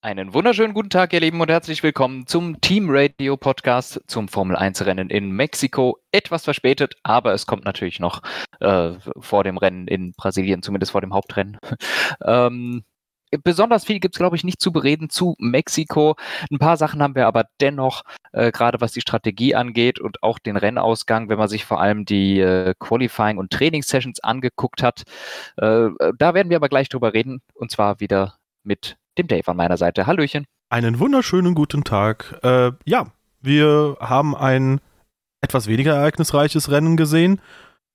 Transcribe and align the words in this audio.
Einen 0.00 0.32
wunderschönen 0.32 0.74
guten 0.74 0.90
Tag, 0.90 1.12
ihr 1.12 1.18
Lieben, 1.18 1.40
und 1.40 1.50
herzlich 1.50 1.82
willkommen 1.82 2.28
zum 2.28 2.60
Team 2.60 2.86
Radio 2.88 3.36
Podcast 3.36 4.00
zum 4.06 4.28
Formel 4.28 4.54
1 4.54 4.86
Rennen 4.86 5.10
in 5.10 5.32
Mexiko. 5.32 5.98
Etwas 6.12 6.44
verspätet, 6.44 6.94
aber 7.02 7.32
es 7.34 7.46
kommt 7.46 7.64
natürlich 7.64 7.98
noch 7.98 8.22
äh, 8.60 8.92
vor 9.18 9.42
dem 9.42 9.58
Rennen 9.58 9.88
in 9.88 10.12
Brasilien, 10.12 10.62
zumindest 10.62 10.92
vor 10.92 11.00
dem 11.00 11.14
Hauptrennen. 11.14 11.58
ähm, 12.24 12.84
besonders 13.42 13.86
viel 13.86 13.98
gibt 13.98 14.14
es, 14.14 14.20
glaube 14.20 14.36
ich, 14.36 14.44
nicht 14.44 14.60
zu 14.60 14.70
bereden 14.70 15.10
zu 15.10 15.34
Mexiko. 15.40 16.14
Ein 16.48 16.60
paar 16.60 16.76
Sachen 16.76 17.02
haben 17.02 17.16
wir 17.16 17.26
aber 17.26 17.46
dennoch, 17.60 18.04
äh, 18.30 18.52
gerade 18.52 18.80
was 18.80 18.92
die 18.92 19.00
Strategie 19.00 19.56
angeht 19.56 19.98
und 19.98 20.22
auch 20.22 20.38
den 20.38 20.56
Rennausgang, 20.56 21.28
wenn 21.28 21.38
man 21.38 21.48
sich 21.48 21.64
vor 21.64 21.80
allem 21.80 22.04
die 22.04 22.38
äh, 22.38 22.74
Qualifying- 22.78 23.38
und 23.38 23.50
Trainingssessions 23.52 24.20
angeguckt 24.20 24.80
hat. 24.80 25.02
Äh, 25.56 25.88
da 26.16 26.34
werden 26.34 26.50
wir 26.50 26.56
aber 26.56 26.68
gleich 26.68 26.88
drüber 26.88 27.14
reden, 27.14 27.42
und 27.54 27.72
zwar 27.72 27.98
wieder 27.98 28.37
mit 28.68 28.96
dem 29.18 29.26
Dave 29.26 29.48
an 29.48 29.56
meiner 29.56 29.76
Seite. 29.76 30.06
Hallöchen. 30.06 30.46
Einen 30.70 31.00
wunderschönen 31.00 31.54
guten 31.54 31.82
Tag. 31.82 32.38
Äh, 32.44 32.72
ja, 32.84 33.06
wir 33.40 33.96
haben 33.98 34.36
ein 34.36 34.80
etwas 35.40 35.66
weniger 35.66 35.94
ereignisreiches 35.94 36.70
Rennen 36.70 36.96
gesehen, 36.96 37.40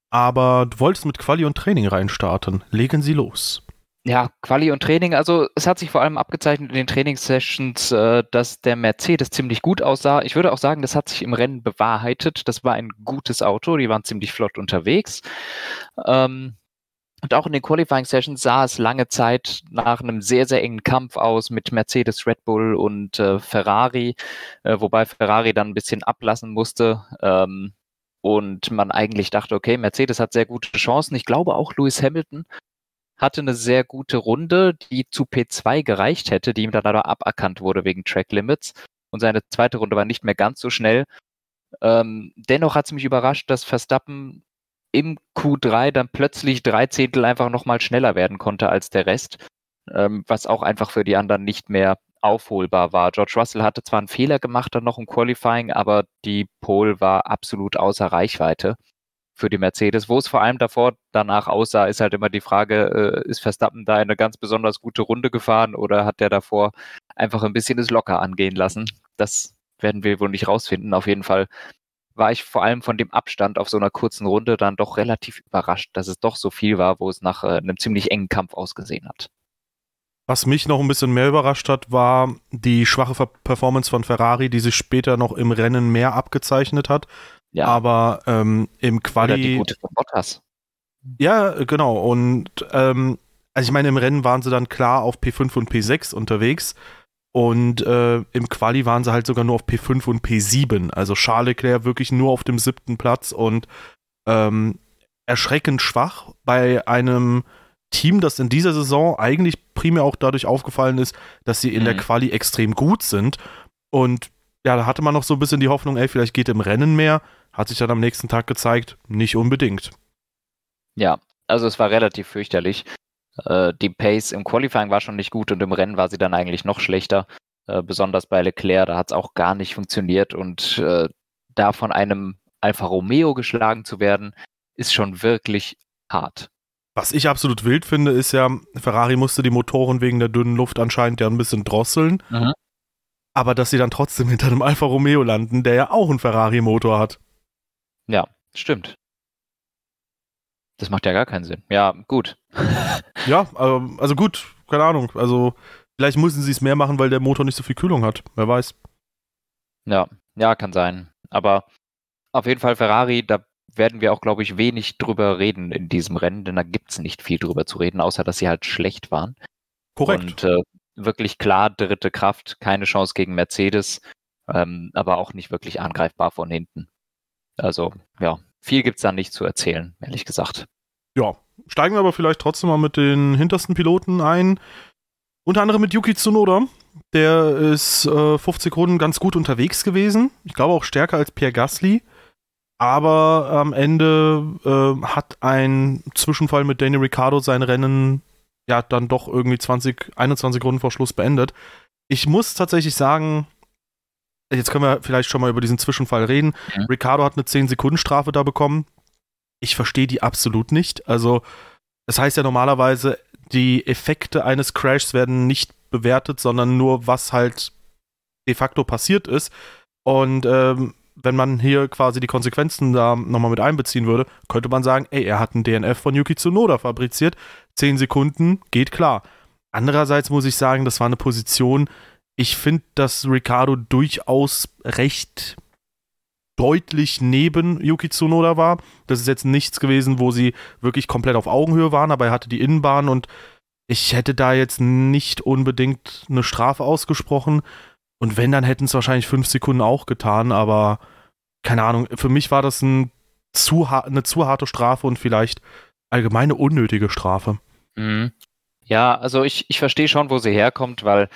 aber 0.09 0.65
du 0.69 0.79
wolltest 0.79 1.05
mit 1.05 1.17
Quali 1.17 1.45
und 1.45 1.55
Training 1.55 1.87
reinstarten. 1.87 2.63
Legen 2.71 3.01
Sie 3.01 3.13
los. 3.13 3.65
Ja, 4.05 4.31
Quali 4.41 4.69
und 4.69 4.83
Training, 4.83 5.13
also 5.13 5.47
es 5.55 5.65
hat 5.65 5.79
sich 5.79 5.89
vor 5.89 6.01
allem 6.01 6.17
abgezeichnet 6.17 6.71
in 6.71 6.75
den 6.75 6.87
Trainingssessions, 6.87 7.93
äh, 7.93 8.23
dass 8.31 8.59
der 8.59 8.75
Mercedes 8.75 9.29
ziemlich 9.29 9.61
gut 9.61 9.81
aussah. 9.81 10.21
Ich 10.23 10.35
würde 10.35 10.51
auch 10.51 10.57
sagen, 10.57 10.81
das 10.81 10.93
hat 10.93 11.07
sich 11.07 11.21
im 11.21 11.33
Rennen 11.33 11.63
bewahrheitet. 11.63 12.47
Das 12.49 12.65
war 12.65 12.73
ein 12.73 12.89
gutes 13.05 13.41
Auto, 13.41 13.77
die 13.77 13.87
waren 13.87 14.03
ziemlich 14.03 14.33
flott 14.33 14.57
unterwegs. 14.57 15.21
Ähm, 16.05 16.57
und 17.23 17.33
auch 17.33 17.45
in 17.47 17.53
den 17.53 17.61
Qualifying 17.61 18.03
Sessions 18.03 18.41
sah 18.41 18.65
es 18.65 18.77
lange 18.77 19.07
Zeit 19.07 19.61
nach 19.71 20.01
einem 20.01 20.21
sehr, 20.21 20.45
sehr 20.45 20.61
engen 20.61 20.83
Kampf 20.83 21.15
aus 21.15 21.49
mit 21.49 21.71
Mercedes, 21.71 22.27
Red 22.27 22.43
Bull 22.43 22.75
und 22.75 23.17
äh, 23.17 23.39
Ferrari, 23.39 24.15
äh, 24.63 24.79
wobei 24.81 25.05
Ferrari 25.05 25.53
dann 25.53 25.69
ein 25.69 25.73
bisschen 25.73 26.03
ablassen 26.03 26.51
musste. 26.51 27.05
Ähm, 27.21 27.73
und 28.19 28.71
man 28.71 28.91
eigentlich 28.91 29.29
dachte, 29.29 29.55
okay, 29.55 29.77
Mercedes 29.77 30.19
hat 30.19 30.33
sehr 30.33 30.45
gute 30.45 30.77
Chancen. 30.77 31.15
Ich 31.15 31.23
glaube 31.23 31.55
auch 31.55 31.73
Lewis 31.77 32.03
Hamilton 32.03 32.45
hatte 33.17 33.39
eine 33.39 33.53
sehr 33.53 33.85
gute 33.85 34.17
Runde, 34.17 34.73
die 34.91 35.05
zu 35.09 35.23
P2 35.23 35.83
gereicht 35.83 36.29
hätte, 36.29 36.53
die 36.53 36.63
ihm 36.63 36.71
dann 36.71 36.85
aber 36.85 37.05
aberkannt 37.05 37.61
wurde 37.61 37.85
wegen 37.85 38.03
Track 38.03 38.33
Limits. 38.33 38.73
Und 39.11 39.21
seine 39.21 39.41
zweite 39.49 39.77
Runde 39.77 39.95
war 39.95 40.05
nicht 40.05 40.25
mehr 40.25 40.35
ganz 40.35 40.59
so 40.59 40.69
schnell. 40.69 41.05
Ähm, 41.81 42.33
dennoch 42.35 42.75
hat 42.75 42.87
es 42.87 42.91
mich 42.91 43.05
überrascht, 43.05 43.49
dass 43.49 43.63
Verstappen 43.63 44.43
im 44.93 45.17
Q3 45.35 45.91
dann 45.91 46.07
plötzlich 46.09 46.63
drei 46.63 46.87
Zehntel 46.87 47.25
einfach 47.25 47.49
nochmal 47.49 47.81
schneller 47.81 48.15
werden 48.15 48.37
konnte 48.37 48.69
als 48.69 48.89
der 48.89 49.05
Rest, 49.07 49.37
ähm, 49.91 50.23
was 50.27 50.47
auch 50.47 50.61
einfach 50.63 50.91
für 50.91 51.03
die 51.03 51.17
anderen 51.17 51.43
nicht 51.43 51.69
mehr 51.69 51.97
aufholbar 52.21 52.93
war. 52.93 53.11
George 53.11 53.33
Russell 53.35 53.63
hatte 53.63 53.83
zwar 53.83 53.99
einen 53.99 54.07
Fehler 54.07 54.39
gemacht 54.39 54.73
dann 54.75 54.85
noch 54.85 54.97
im 54.97 55.07
Qualifying, 55.07 55.71
aber 55.71 56.05
die 56.25 56.47
Pole 56.61 57.01
war 57.01 57.27
absolut 57.27 57.75
außer 57.75 58.07
Reichweite 58.07 58.75
für 59.35 59.49
die 59.49 59.57
Mercedes. 59.57 60.09
Wo 60.09 60.17
es 60.19 60.27
vor 60.27 60.41
allem 60.41 60.59
davor 60.59 60.93
danach 61.11 61.47
aussah, 61.47 61.87
ist 61.87 62.01
halt 62.01 62.13
immer 62.13 62.29
die 62.29 62.41
Frage, 62.41 63.23
äh, 63.25 63.29
ist 63.29 63.41
Verstappen 63.41 63.85
da 63.85 63.95
eine 63.95 64.15
ganz 64.15 64.37
besonders 64.37 64.79
gute 64.79 65.01
Runde 65.01 65.31
gefahren 65.31 65.75
oder 65.75 66.05
hat 66.05 66.19
der 66.19 66.29
davor 66.29 66.71
einfach 67.15 67.43
ein 67.43 67.53
bisschen 67.53 67.79
es 67.79 67.89
locker 67.89 68.21
angehen 68.21 68.55
lassen? 68.55 68.85
Das 69.17 69.55
werden 69.79 70.03
wir 70.03 70.19
wohl 70.19 70.29
nicht 70.29 70.47
rausfinden. 70.47 70.93
Auf 70.93 71.07
jeden 71.07 71.23
Fall 71.23 71.47
war 72.15 72.31
ich 72.31 72.43
vor 72.43 72.63
allem 72.63 72.81
von 72.81 72.97
dem 72.97 73.11
Abstand 73.11 73.57
auf 73.57 73.69
so 73.69 73.77
einer 73.77 73.89
kurzen 73.89 74.27
Runde 74.27 74.57
dann 74.57 74.75
doch 74.75 74.97
relativ 74.97 75.39
überrascht, 75.45 75.89
dass 75.93 76.07
es 76.07 76.19
doch 76.19 76.35
so 76.35 76.51
viel 76.51 76.77
war, 76.77 76.99
wo 76.99 77.09
es 77.09 77.21
nach 77.21 77.43
äh, 77.43 77.57
einem 77.57 77.77
ziemlich 77.77 78.11
engen 78.11 78.29
Kampf 78.29 78.53
ausgesehen 78.53 79.07
hat. 79.07 79.29
Was 80.25 80.45
mich 80.45 80.67
noch 80.67 80.79
ein 80.79 80.87
bisschen 80.87 81.13
mehr 81.13 81.27
überrascht 81.27 81.67
hat, 81.67 81.91
war 81.91 82.33
die 82.51 82.85
schwache 82.85 83.27
Performance 83.43 83.89
von 83.89 84.05
Ferrari, 84.05 84.49
die 84.49 84.61
sich 84.61 84.75
später 84.75 85.17
noch 85.17 85.33
im 85.33 85.51
Rennen 85.51 85.91
mehr 85.91 86.13
abgezeichnet 86.13 86.87
hat. 86.87 87.07
Ja. 87.51 87.65
Aber 87.65 88.21
ähm, 88.25 88.69
im 88.79 89.03
Quali. 89.03 89.33
Oder 89.33 89.41
die 89.41 89.57
gute 89.57 89.75
von 89.81 89.89
Bottas. 89.93 90.41
Ja, 91.19 91.63
genau. 91.65 91.97
Und 91.97 92.49
ähm, 92.71 93.19
also 93.53 93.67
ich 93.67 93.71
meine, 93.73 93.89
im 93.89 93.97
Rennen 93.97 94.23
waren 94.23 94.41
sie 94.41 94.49
dann 94.49 94.69
klar 94.69 95.03
auf 95.03 95.19
P5 95.19 95.57
und 95.57 95.69
P6 95.69 96.15
unterwegs. 96.15 96.73
Und 97.33 97.81
äh, 97.81 98.17
im 98.17 98.47
Quali 98.47 98.85
waren 98.85 99.03
sie 99.03 99.11
halt 99.11 99.25
sogar 99.25 99.43
nur 99.43 99.55
auf 99.55 99.65
P5 99.65 100.07
und 100.07 100.25
P7. 100.25 100.91
Also 100.91 101.15
Charles 101.15 101.47
Leclerc 101.47 101.83
wirklich 101.83 102.11
nur 102.11 102.31
auf 102.31 102.43
dem 102.43 102.59
siebten 102.59 102.97
Platz 102.97 103.31
und 103.31 103.67
ähm, 104.27 104.79
erschreckend 105.25 105.81
schwach 105.81 106.31
bei 106.45 106.87
einem 106.87 107.43
Team, 107.89 108.21
das 108.21 108.39
in 108.39 108.49
dieser 108.49 108.73
Saison 108.73 109.17
eigentlich 109.17 109.73
primär 109.73 110.03
auch 110.03 110.15
dadurch 110.15 110.45
aufgefallen 110.45 110.99
ist, 110.99 111.15
dass 111.43 111.59
sie 111.59 111.73
in 111.73 111.81
mhm. 111.81 111.85
der 111.85 111.97
Quali 111.97 112.29
extrem 112.29 112.73
gut 112.75 113.01
sind. 113.01 113.37
Und 113.91 114.29
ja, 114.65 114.75
da 114.75 114.85
hatte 114.85 115.01
man 115.01 115.13
noch 115.13 115.23
so 115.23 115.33
ein 115.33 115.39
bisschen 115.39 115.59
die 115.59 115.67
Hoffnung, 115.67 115.97
ey, 115.97 116.07
vielleicht 116.07 116.33
geht 116.33 116.49
im 116.49 116.61
Rennen 116.61 116.95
mehr. 116.95 117.21
Hat 117.51 117.67
sich 117.67 117.77
dann 117.77 117.91
am 117.91 117.99
nächsten 117.99 118.27
Tag 118.27 118.47
gezeigt, 118.47 118.97
nicht 119.07 119.35
unbedingt. 119.35 119.91
Ja, 120.95 121.19
also 121.47 121.67
es 121.67 121.79
war 121.79 121.89
relativ 121.89 122.27
fürchterlich. 122.27 122.85
Äh, 123.45 123.73
die 123.81 123.89
Pace 123.89 124.31
im 124.31 124.43
Qualifying 124.43 124.89
war 124.89 125.01
schon 125.01 125.15
nicht 125.15 125.31
gut 125.31 125.51
und 125.51 125.61
im 125.61 125.71
Rennen 125.71 125.97
war 125.97 126.09
sie 126.09 126.17
dann 126.17 126.33
eigentlich 126.33 126.65
noch 126.65 126.79
schlechter. 126.79 127.27
Äh, 127.67 127.81
besonders 127.81 128.25
bei 128.25 128.41
Leclerc, 128.41 128.87
da 128.87 128.97
hat 128.97 129.11
es 129.11 129.15
auch 129.15 129.33
gar 129.33 129.55
nicht 129.55 129.75
funktioniert 129.75 130.33
und 130.33 130.77
äh, 130.79 131.07
da 131.55 131.71
von 131.71 131.91
einem 131.91 132.35
Alfa 132.61 132.85
Romeo 132.85 133.33
geschlagen 133.33 133.85
zu 133.85 133.99
werden, 133.99 134.35
ist 134.75 134.93
schon 134.93 135.21
wirklich 135.23 135.77
hart. 136.09 136.49
Was 136.95 137.11
ich 137.11 137.27
absolut 137.27 137.63
wild 137.63 137.85
finde, 137.85 138.11
ist 138.11 138.31
ja, 138.33 138.49
Ferrari 138.75 139.15
musste 139.15 139.43
die 139.43 139.49
Motoren 139.49 140.01
wegen 140.01 140.19
der 140.19 140.29
dünnen 140.29 140.55
Luft 140.55 140.77
anscheinend 140.79 141.21
ja 141.21 141.27
ein 141.27 141.37
bisschen 141.37 141.63
drosseln. 141.63 142.21
Mhm. 142.29 142.53
Aber 143.33 143.55
dass 143.55 143.71
sie 143.71 143.77
dann 143.77 143.89
trotzdem 143.89 144.27
hinter 144.29 144.47
einem 144.47 144.61
Alfa 144.61 144.85
Romeo 144.85 145.23
landen, 145.23 145.63
der 145.63 145.73
ja 145.73 145.91
auch 145.91 146.09
einen 146.09 146.19
Ferrari-Motor 146.19 146.99
hat. 146.99 147.19
Ja, 148.07 148.27
stimmt. 148.53 148.95
Das 150.83 150.89
macht 150.89 151.05
ja 151.05 151.13
gar 151.13 151.25
keinen 151.25 151.45
Sinn. 151.45 151.63
Ja, 151.69 151.93
gut. 152.09 152.37
ja, 153.25 153.47
ähm, 153.57 153.97
also 154.01 154.15
gut, 154.15 154.53
keine 154.69 154.83
Ahnung. 154.83 155.09
Also 155.15 155.53
vielleicht 155.95 156.17
müssen 156.17 156.41
sie 156.41 156.51
es 156.51 156.59
mehr 156.59 156.75
machen, 156.75 156.99
weil 156.99 157.09
der 157.09 157.21
Motor 157.21 157.45
nicht 157.45 157.55
so 157.55 157.63
viel 157.63 157.73
Kühlung 157.73 158.03
hat. 158.03 158.21
Wer 158.35 158.49
weiß. 158.49 158.75
Ja, 159.85 160.09
ja, 160.35 160.55
kann 160.55 160.73
sein. 160.73 161.09
Aber 161.29 161.67
auf 162.33 162.47
jeden 162.47 162.59
Fall 162.59 162.75
Ferrari, 162.75 163.25
da 163.25 163.45
werden 163.73 164.01
wir 164.01 164.11
auch, 164.11 164.19
glaube 164.19 164.43
ich, 164.43 164.57
wenig 164.57 164.97
drüber 164.97 165.39
reden 165.39 165.71
in 165.71 165.87
diesem 165.87 166.17
Rennen, 166.17 166.43
denn 166.43 166.57
da 166.57 166.63
gibt 166.63 166.91
es 166.91 166.99
nicht 166.99 167.21
viel 167.21 167.39
drüber 167.39 167.65
zu 167.65 167.77
reden, 167.77 168.01
außer 168.01 168.25
dass 168.25 168.39
sie 168.39 168.49
halt 168.49 168.65
schlecht 168.65 169.09
waren. 169.09 169.37
Korrekt. 169.95 170.43
Und 170.43 170.43
äh, 170.43 170.63
wirklich 170.97 171.37
klar 171.37 171.69
dritte 171.69 172.11
Kraft, 172.11 172.57
keine 172.59 172.83
Chance 172.83 173.13
gegen 173.15 173.35
Mercedes, 173.35 174.01
ähm, 174.53 174.91
aber 174.95 175.17
auch 175.17 175.33
nicht 175.33 175.49
wirklich 175.49 175.79
angreifbar 175.79 176.31
von 176.31 176.51
hinten. 176.51 176.89
Also, 177.55 177.93
ja, 178.19 178.37
viel 178.63 178.83
gibt 178.83 178.97
es 178.97 179.01
da 179.01 179.11
nicht 179.11 179.33
zu 179.33 179.45
erzählen, 179.45 179.95
ehrlich 180.01 180.25
gesagt. 180.25 180.65
Ja, 181.17 181.35
steigen 181.67 181.95
wir 181.95 181.99
aber 181.99 182.13
vielleicht 182.13 182.39
trotzdem 182.39 182.69
mal 182.69 182.77
mit 182.77 182.97
den 182.97 183.35
hintersten 183.35 183.75
Piloten 183.75 184.21
ein. 184.21 184.59
Unter 185.45 185.61
anderem 185.61 185.81
mit 185.81 185.93
Yuki 185.93 186.15
Tsunoda. 186.15 186.63
Der 187.13 187.55
ist 187.57 188.05
äh, 188.05 188.37
50 188.37 188.75
Runden 188.75 188.97
ganz 188.97 189.19
gut 189.19 189.35
unterwegs 189.35 189.83
gewesen. 189.83 190.31
Ich 190.43 190.53
glaube 190.53 190.73
auch 190.73 190.83
stärker 190.83 191.17
als 191.17 191.31
Pierre 191.31 191.51
Gasly. 191.51 192.03
Aber 192.79 193.49
am 193.51 193.73
Ende 193.73 194.43
äh, 194.65 195.05
hat 195.05 195.37
ein 195.41 196.03
Zwischenfall 196.15 196.63
mit 196.63 196.81
Danny 196.81 196.97
Ricciardo 196.97 197.39
sein 197.39 197.61
Rennen 197.61 198.21
ja 198.67 198.81
dann 198.81 199.07
doch 199.07 199.27
irgendwie 199.27 199.57
20, 199.57 200.11
21 200.15 200.63
Runden 200.63 200.79
vor 200.79 200.91
Schluss 200.91 201.13
beendet. 201.13 201.53
Ich 202.07 202.27
muss 202.27 202.53
tatsächlich 202.53 202.95
sagen, 202.95 203.47
jetzt 204.51 204.71
können 204.71 204.83
wir 204.83 205.01
vielleicht 205.01 205.29
schon 205.29 205.41
mal 205.41 205.49
über 205.49 205.61
diesen 205.61 205.77
Zwischenfall 205.77 206.25
reden. 206.25 206.53
Mhm. 206.75 206.85
Ricardo 206.89 207.23
hat 207.23 207.37
eine 207.37 207.43
10-Sekunden-Strafe 207.43 208.31
da 208.31 208.43
bekommen. 208.43 208.85
Ich 209.63 209.77
verstehe 209.77 210.07
die 210.07 210.21
absolut 210.21 210.73
nicht. 210.73 211.07
Also, 211.07 211.41
das 212.05 212.19
heißt 212.19 212.35
ja 212.35 212.43
normalerweise, 212.43 213.17
die 213.53 213.87
Effekte 213.87 214.43
eines 214.43 214.73
Crashs 214.73 215.13
werden 215.13 215.47
nicht 215.47 215.71
bewertet, 215.89 216.41
sondern 216.41 216.77
nur, 216.77 217.07
was 217.07 217.31
halt 217.31 217.71
de 218.45 218.55
facto 218.55 218.83
passiert 218.83 219.29
ist. 219.29 219.53
Und 220.03 220.45
ähm, 220.45 220.95
wenn 221.15 221.37
man 221.37 221.59
hier 221.59 221.87
quasi 221.87 222.19
die 222.19 222.27
Konsequenzen 222.27 222.91
da 222.91 223.15
nochmal 223.15 223.51
mit 223.51 223.61
einbeziehen 223.61 224.05
würde, 224.05 224.25
könnte 224.49 224.67
man 224.67 224.83
sagen, 224.83 225.07
ey, 225.11 225.23
er 225.23 225.39
hat 225.39 225.55
einen 225.55 225.63
DNF 225.63 225.97
von 225.97 226.13
Yuki 226.13 226.35
Tsunoda 226.35 226.77
fabriziert. 226.77 227.37
10 227.77 227.97
Sekunden, 227.97 228.59
geht 228.71 228.91
klar. 228.91 229.23
Andererseits 229.71 230.29
muss 230.29 230.43
ich 230.43 230.57
sagen, 230.57 230.83
das 230.83 230.99
war 230.99 231.07
eine 231.07 231.15
Position, 231.15 231.89
ich 232.35 232.57
finde, 232.57 232.83
dass 232.95 233.27
Ricardo 233.29 233.75
durchaus 233.75 234.67
recht 234.83 235.55
deutlich 236.55 237.21
neben 237.21 237.83
Yuki 237.83 238.09
Tsunoda 238.09 238.57
war. 238.57 238.77
Das 239.07 239.19
ist 239.19 239.27
jetzt 239.27 239.45
nichts 239.45 239.79
gewesen, 239.79 240.19
wo 240.19 240.31
sie 240.31 240.53
wirklich 240.81 241.07
komplett 241.07 241.35
auf 241.35 241.47
Augenhöhe 241.47 241.91
waren, 241.91 242.11
aber 242.11 242.27
er 242.27 242.31
hatte 242.31 242.49
die 242.49 242.61
Innenbahn 242.61 243.09
und 243.09 243.27
ich 243.87 244.13
hätte 244.13 244.33
da 244.33 244.53
jetzt 244.53 244.79
nicht 244.79 245.41
unbedingt 245.41 246.25
eine 246.29 246.43
Strafe 246.43 246.83
ausgesprochen. 246.83 247.61
Und 248.19 248.37
wenn, 248.37 248.51
dann 248.51 248.63
hätten 248.63 248.85
es 248.85 248.93
wahrscheinlich 248.93 249.27
fünf 249.27 249.47
Sekunden 249.47 249.81
auch 249.81 250.05
getan, 250.05 250.51
aber 250.51 250.99
keine 251.63 251.83
Ahnung, 251.83 252.07
für 252.15 252.29
mich 252.29 252.51
war 252.51 252.61
das 252.61 252.81
ein 252.81 253.11
zu 253.53 253.85
eine 253.85 254.23
zu 254.23 254.47
harte 254.47 254.65
Strafe 254.65 255.05
und 255.05 255.19
vielleicht 255.19 255.61
allgemeine 256.09 256.55
unnötige 256.55 257.09
Strafe. 257.09 257.59
Mhm. 257.95 258.31
Ja, 258.85 259.17
also 259.17 259.43
ich, 259.43 259.65
ich 259.69 259.79
verstehe 259.79 260.07
schon, 260.07 260.29
wo 260.29 260.39
sie 260.39 260.51
herkommt, 260.51 261.03
weil 261.03 261.29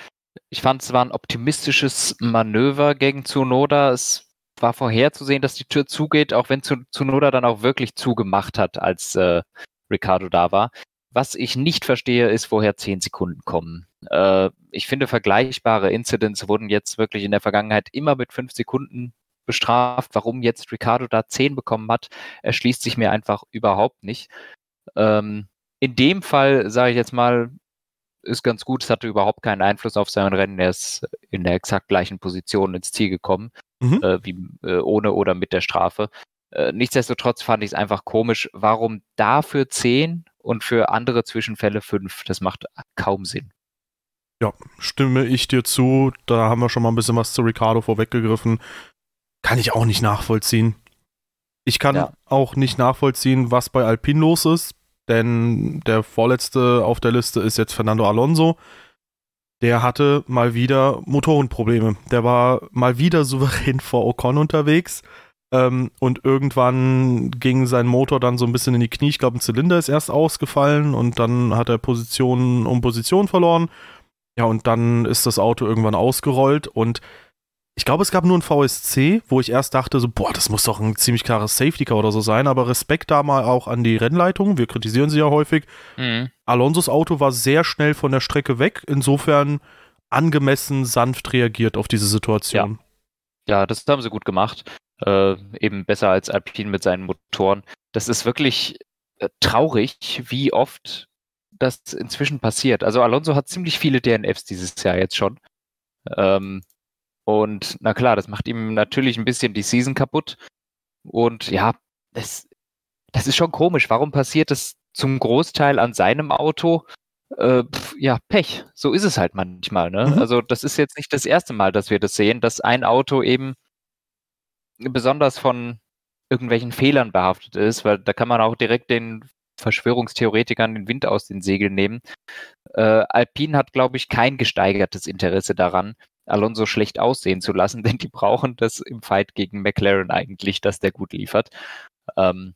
ich 0.50 0.62
fand, 0.62 0.82
es 0.82 0.92
war 0.92 1.04
ein 1.04 1.12
optimistisches 1.12 2.16
Manöver 2.20 2.94
gegen 2.94 3.24
Tsunoda. 3.24 3.90
Es 3.92 4.27
war 4.62 4.72
vorherzusehen, 4.72 5.42
dass 5.42 5.54
die 5.54 5.64
Tür 5.64 5.86
zugeht, 5.86 6.32
auch 6.32 6.48
wenn 6.48 6.62
Tsunoda 6.62 7.30
dann 7.30 7.44
auch 7.44 7.62
wirklich 7.62 7.94
zugemacht 7.94 8.58
hat, 8.58 8.80
als 8.80 9.14
äh, 9.14 9.42
Ricardo 9.90 10.28
da 10.28 10.52
war. 10.52 10.70
Was 11.10 11.34
ich 11.34 11.56
nicht 11.56 11.84
verstehe, 11.84 12.28
ist, 12.28 12.50
woher 12.52 12.76
zehn 12.76 13.00
Sekunden 13.00 13.40
kommen. 13.44 13.86
Äh, 14.10 14.50
ich 14.70 14.86
finde, 14.86 15.06
vergleichbare 15.06 15.90
Incidents 15.90 16.48
wurden 16.48 16.68
jetzt 16.68 16.98
wirklich 16.98 17.24
in 17.24 17.30
der 17.30 17.40
Vergangenheit 17.40 17.88
immer 17.92 18.14
mit 18.14 18.32
fünf 18.32 18.52
Sekunden 18.52 19.14
bestraft. 19.46 20.14
Warum 20.14 20.42
jetzt 20.42 20.70
Ricardo 20.72 21.06
da 21.08 21.26
zehn 21.26 21.56
bekommen 21.56 21.90
hat, 21.90 22.08
erschließt 22.42 22.82
sich 22.82 22.96
mir 22.96 23.10
einfach 23.10 23.44
überhaupt 23.50 24.04
nicht. 24.04 24.30
Ähm, 24.96 25.48
in 25.80 25.96
dem 25.96 26.22
Fall, 26.22 26.70
sage 26.70 26.90
ich 26.90 26.96
jetzt 26.96 27.12
mal, 27.12 27.50
ist 28.22 28.42
ganz 28.42 28.64
gut. 28.64 28.84
Es 28.84 28.90
hatte 28.90 29.08
überhaupt 29.08 29.42
keinen 29.42 29.62
Einfluss 29.62 29.96
auf 29.96 30.10
sein 30.10 30.32
Rennen. 30.32 30.58
Er 30.58 30.70
ist 30.70 31.06
in 31.30 31.44
der 31.44 31.54
exakt 31.54 31.88
gleichen 31.88 32.18
Position 32.18 32.74
ins 32.74 32.92
Ziel 32.92 33.10
gekommen, 33.10 33.50
mhm. 33.80 34.02
äh, 34.02 34.24
wie 34.24 34.36
äh, 34.62 34.78
ohne 34.78 35.12
oder 35.12 35.34
mit 35.34 35.52
der 35.52 35.60
Strafe. 35.60 36.10
Äh, 36.50 36.72
nichtsdestotrotz 36.72 37.42
fand 37.42 37.62
ich 37.62 37.70
es 37.70 37.74
einfach 37.74 38.04
komisch, 38.04 38.48
warum 38.52 39.02
dafür 39.16 39.68
10 39.68 40.24
und 40.38 40.64
für 40.64 40.90
andere 40.90 41.24
Zwischenfälle 41.24 41.80
5? 41.80 42.24
Das 42.24 42.40
macht 42.40 42.64
kaum 42.96 43.24
Sinn. 43.24 43.52
Ja, 44.40 44.52
stimme 44.78 45.26
ich 45.26 45.48
dir 45.48 45.64
zu. 45.64 46.12
Da 46.26 46.48
haben 46.48 46.60
wir 46.60 46.68
schon 46.68 46.82
mal 46.82 46.90
ein 46.90 46.94
bisschen 46.94 47.16
was 47.16 47.32
zu 47.32 47.42
Ricardo 47.42 47.80
vorweggegriffen. 47.80 48.60
Kann 49.42 49.58
ich 49.58 49.72
auch 49.72 49.84
nicht 49.84 50.00
nachvollziehen. 50.00 50.76
Ich 51.64 51.78
kann 51.78 51.96
ja. 51.96 52.12
auch 52.24 52.56
nicht 52.56 52.78
nachvollziehen, 52.78 53.50
was 53.50 53.68
bei 53.68 53.84
Alpine 53.84 54.20
los 54.20 54.46
ist, 54.46 54.74
denn 55.08 55.80
der 55.80 56.02
vorletzte 56.02 56.84
auf 56.84 57.00
der 57.00 57.12
Liste 57.12 57.40
ist 57.40 57.58
jetzt 57.58 57.74
Fernando 57.74 58.08
Alonso. 58.08 58.56
Der 59.60 59.82
hatte 59.82 60.24
mal 60.28 60.54
wieder 60.54 61.00
Motorenprobleme. 61.04 61.96
Der 62.10 62.24
war 62.24 62.62
mal 62.70 62.98
wieder 62.98 63.24
souverän 63.26 63.80
vor 63.80 64.06
Ocon 64.06 64.38
unterwegs 64.38 65.02
ähm, 65.52 65.90
und 65.98 66.24
irgendwann 66.24 67.30
ging 67.30 67.66
sein 67.66 67.86
Motor 67.86 68.20
dann 68.20 68.38
so 68.38 68.44
ein 68.44 68.52
bisschen 68.52 68.74
in 68.74 68.80
die 68.80 68.88
Knie. 68.88 69.08
Ich 69.08 69.18
glaube, 69.18 69.38
ein 69.38 69.40
Zylinder 69.40 69.78
ist 69.78 69.88
erst 69.88 70.10
ausgefallen 70.10 70.94
und 70.94 71.18
dann 71.18 71.56
hat 71.56 71.68
er 71.68 71.78
Position 71.78 72.66
um 72.66 72.80
Position 72.80 73.28
verloren. 73.28 73.70
Ja, 74.38 74.44
und 74.44 74.66
dann 74.66 75.04
ist 75.04 75.26
das 75.26 75.38
Auto 75.38 75.66
irgendwann 75.66 75.94
ausgerollt 75.94 76.68
und 76.68 77.00
ich 77.78 77.86
glaube, 77.86 78.02
es 78.02 78.10
gab 78.10 78.24
nur 78.24 78.36
ein 78.36 78.42
VSC, 78.42 79.22
wo 79.28 79.40
ich 79.40 79.50
erst 79.50 79.72
dachte, 79.72 80.00
so, 80.00 80.08
boah, 80.08 80.32
das 80.32 80.50
muss 80.50 80.64
doch 80.64 80.80
ein 80.80 80.96
ziemlich 80.96 81.24
klares 81.24 81.56
Safety 81.56 81.86
Car 81.86 81.96
oder 81.96 82.12
so 82.12 82.20
sein, 82.20 82.46
aber 82.46 82.68
Respekt 82.68 83.10
da 83.10 83.22
mal 83.22 83.44
auch 83.44 83.68
an 83.68 83.82
die 83.82 83.96
Rennleitung. 83.96 84.58
Wir 84.58 84.66
kritisieren 84.66 85.08
sie 85.08 85.20
ja 85.20 85.30
häufig. 85.30 85.64
Mhm. 85.96 86.30
Alonsos 86.44 86.90
Auto 86.90 87.20
war 87.20 87.32
sehr 87.32 87.64
schnell 87.64 87.94
von 87.94 88.12
der 88.12 88.20
Strecke 88.20 88.58
weg, 88.58 88.82
insofern 88.86 89.60
angemessen 90.10 90.84
sanft 90.84 91.32
reagiert 91.32 91.76
auf 91.76 91.88
diese 91.88 92.06
Situation. 92.06 92.78
Ja, 93.46 93.60
ja 93.60 93.66
das 93.66 93.84
haben 93.86 94.02
sie 94.02 94.10
gut 94.10 94.24
gemacht 94.24 94.64
äh, 95.04 95.36
eben 95.60 95.84
besser 95.84 96.10
als 96.10 96.30
Alpine 96.30 96.70
mit 96.70 96.82
seinen 96.82 97.04
Motoren. 97.04 97.62
Das 97.92 98.08
ist 98.08 98.24
wirklich 98.24 98.78
äh, 99.18 99.28
traurig, 99.40 100.22
wie 100.28 100.52
oft 100.52 101.08
das 101.50 101.92
inzwischen 101.92 102.40
passiert. 102.40 102.84
Also 102.84 103.02
Alonso 103.02 103.34
hat 103.34 103.48
ziemlich 103.48 103.78
viele 103.78 104.00
DNFs 104.00 104.44
dieses 104.44 104.82
Jahr 104.82 104.96
jetzt 104.96 105.16
schon. 105.16 105.38
Ähm, 106.16 106.62
und 107.28 107.76
na 107.80 107.92
klar, 107.92 108.16
das 108.16 108.26
macht 108.26 108.48
ihm 108.48 108.72
natürlich 108.72 109.18
ein 109.18 109.26
bisschen 109.26 109.52
die 109.52 109.60
Season 109.60 109.92
kaputt. 109.92 110.38
Und 111.04 111.50
ja, 111.50 111.74
das, 112.14 112.48
das 113.12 113.26
ist 113.26 113.36
schon 113.36 113.52
komisch. 113.52 113.90
Warum 113.90 114.12
passiert 114.12 114.50
das 114.50 114.76
zum 114.94 115.18
Großteil 115.18 115.78
an 115.78 115.92
seinem 115.92 116.32
Auto? 116.32 116.86
Äh, 117.36 117.64
pf, 117.64 117.94
ja, 117.98 118.16
Pech. 118.30 118.64
So 118.74 118.94
ist 118.94 119.04
es 119.04 119.18
halt 119.18 119.34
manchmal. 119.34 119.90
Ne? 119.90 120.06
Mhm. 120.06 120.18
Also 120.18 120.40
das 120.40 120.64
ist 120.64 120.78
jetzt 120.78 120.96
nicht 120.96 121.12
das 121.12 121.26
erste 121.26 121.52
Mal, 121.52 121.70
dass 121.70 121.90
wir 121.90 121.98
das 121.98 122.16
sehen, 122.16 122.40
dass 122.40 122.62
ein 122.62 122.82
Auto 122.82 123.22
eben 123.22 123.56
besonders 124.78 125.38
von 125.38 125.80
irgendwelchen 126.30 126.72
Fehlern 126.72 127.12
behaftet 127.12 127.56
ist, 127.56 127.84
weil 127.84 127.98
da 127.98 128.14
kann 128.14 128.28
man 128.28 128.40
auch 128.40 128.54
direkt 128.54 128.88
den 128.88 129.28
Verschwörungstheoretikern 129.60 130.74
den 130.74 130.88
Wind 130.88 131.04
aus 131.04 131.26
den 131.26 131.42
Segeln 131.42 131.74
nehmen. 131.74 132.00
Äh, 132.72 133.04
Alpine 133.10 133.58
hat, 133.58 133.74
glaube 133.74 133.98
ich, 133.98 134.08
kein 134.08 134.38
gesteigertes 134.38 135.06
Interesse 135.06 135.54
daran, 135.54 135.94
Alonso 136.30 136.66
schlecht 136.66 136.98
aussehen 136.98 137.40
zu 137.40 137.52
lassen, 137.52 137.82
denn 137.84 137.98
die 137.98 138.08
brauchen 138.08 138.56
das 138.56 138.80
im 138.80 139.02
Fight 139.02 139.34
gegen 139.34 139.62
McLaren 139.62 140.10
eigentlich, 140.10 140.60
dass 140.60 140.80
der 140.80 140.92
gut 140.92 141.12
liefert. 141.12 141.50
Ähm, 142.16 142.54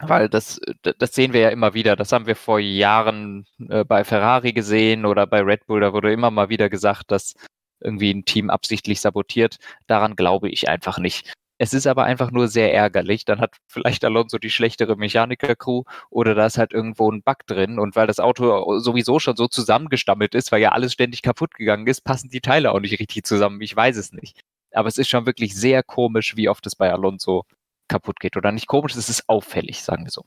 weil 0.00 0.28
das, 0.28 0.60
das 0.82 1.12
sehen 1.14 1.32
wir 1.32 1.40
ja 1.40 1.48
immer 1.48 1.74
wieder. 1.74 1.96
Das 1.96 2.12
haben 2.12 2.26
wir 2.26 2.36
vor 2.36 2.60
Jahren 2.60 3.46
äh, 3.68 3.84
bei 3.84 4.04
Ferrari 4.04 4.52
gesehen 4.52 5.04
oder 5.04 5.26
bei 5.26 5.40
Red 5.40 5.66
Bull. 5.66 5.80
Da 5.80 5.92
wurde 5.92 6.12
immer 6.12 6.30
mal 6.30 6.48
wieder 6.48 6.70
gesagt, 6.70 7.10
dass 7.10 7.34
irgendwie 7.80 8.12
ein 8.12 8.24
Team 8.24 8.50
absichtlich 8.50 9.00
sabotiert. 9.00 9.58
Daran 9.88 10.14
glaube 10.16 10.50
ich 10.50 10.68
einfach 10.68 10.98
nicht. 10.98 11.32
Es 11.58 11.74
ist 11.74 11.86
aber 11.86 12.04
einfach 12.04 12.30
nur 12.30 12.48
sehr 12.48 12.72
ärgerlich. 12.72 13.24
Dann 13.24 13.40
hat 13.40 13.56
vielleicht 13.66 14.04
Alonso 14.04 14.38
die 14.38 14.50
schlechtere 14.50 14.96
Mechaniker-Crew 14.96 15.82
oder 16.08 16.34
da 16.34 16.46
ist 16.46 16.56
halt 16.56 16.72
irgendwo 16.72 17.10
ein 17.10 17.22
Bug 17.22 17.46
drin. 17.46 17.78
Und 17.78 17.96
weil 17.96 18.06
das 18.06 18.20
Auto 18.20 18.78
sowieso 18.78 19.18
schon 19.18 19.36
so 19.36 19.48
zusammengestammelt 19.48 20.34
ist, 20.34 20.52
weil 20.52 20.62
ja 20.62 20.70
alles 20.72 20.92
ständig 20.92 21.22
kaputt 21.22 21.54
gegangen 21.54 21.86
ist, 21.88 22.02
passen 22.02 22.30
die 22.30 22.40
Teile 22.40 22.72
auch 22.72 22.80
nicht 22.80 22.98
richtig 22.98 23.24
zusammen. 23.24 23.60
Ich 23.60 23.74
weiß 23.74 23.96
es 23.96 24.12
nicht. 24.12 24.40
Aber 24.72 24.88
es 24.88 24.98
ist 24.98 25.08
schon 25.08 25.26
wirklich 25.26 25.56
sehr 25.56 25.82
komisch, 25.82 26.36
wie 26.36 26.48
oft 26.48 26.66
es 26.66 26.76
bei 26.76 26.92
Alonso 26.92 27.44
kaputt 27.88 28.20
geht. 28.20 28.36
Oder 28.36 28.52
nicht 28.52 28.68
komisch, 28.68 28.94
es 28.94 29.08
ist 29.08 29.28
auffällig, 29.28 29.82
sagen 29.82 30.04
wir 30.04 30.10
so. 30.10 30.24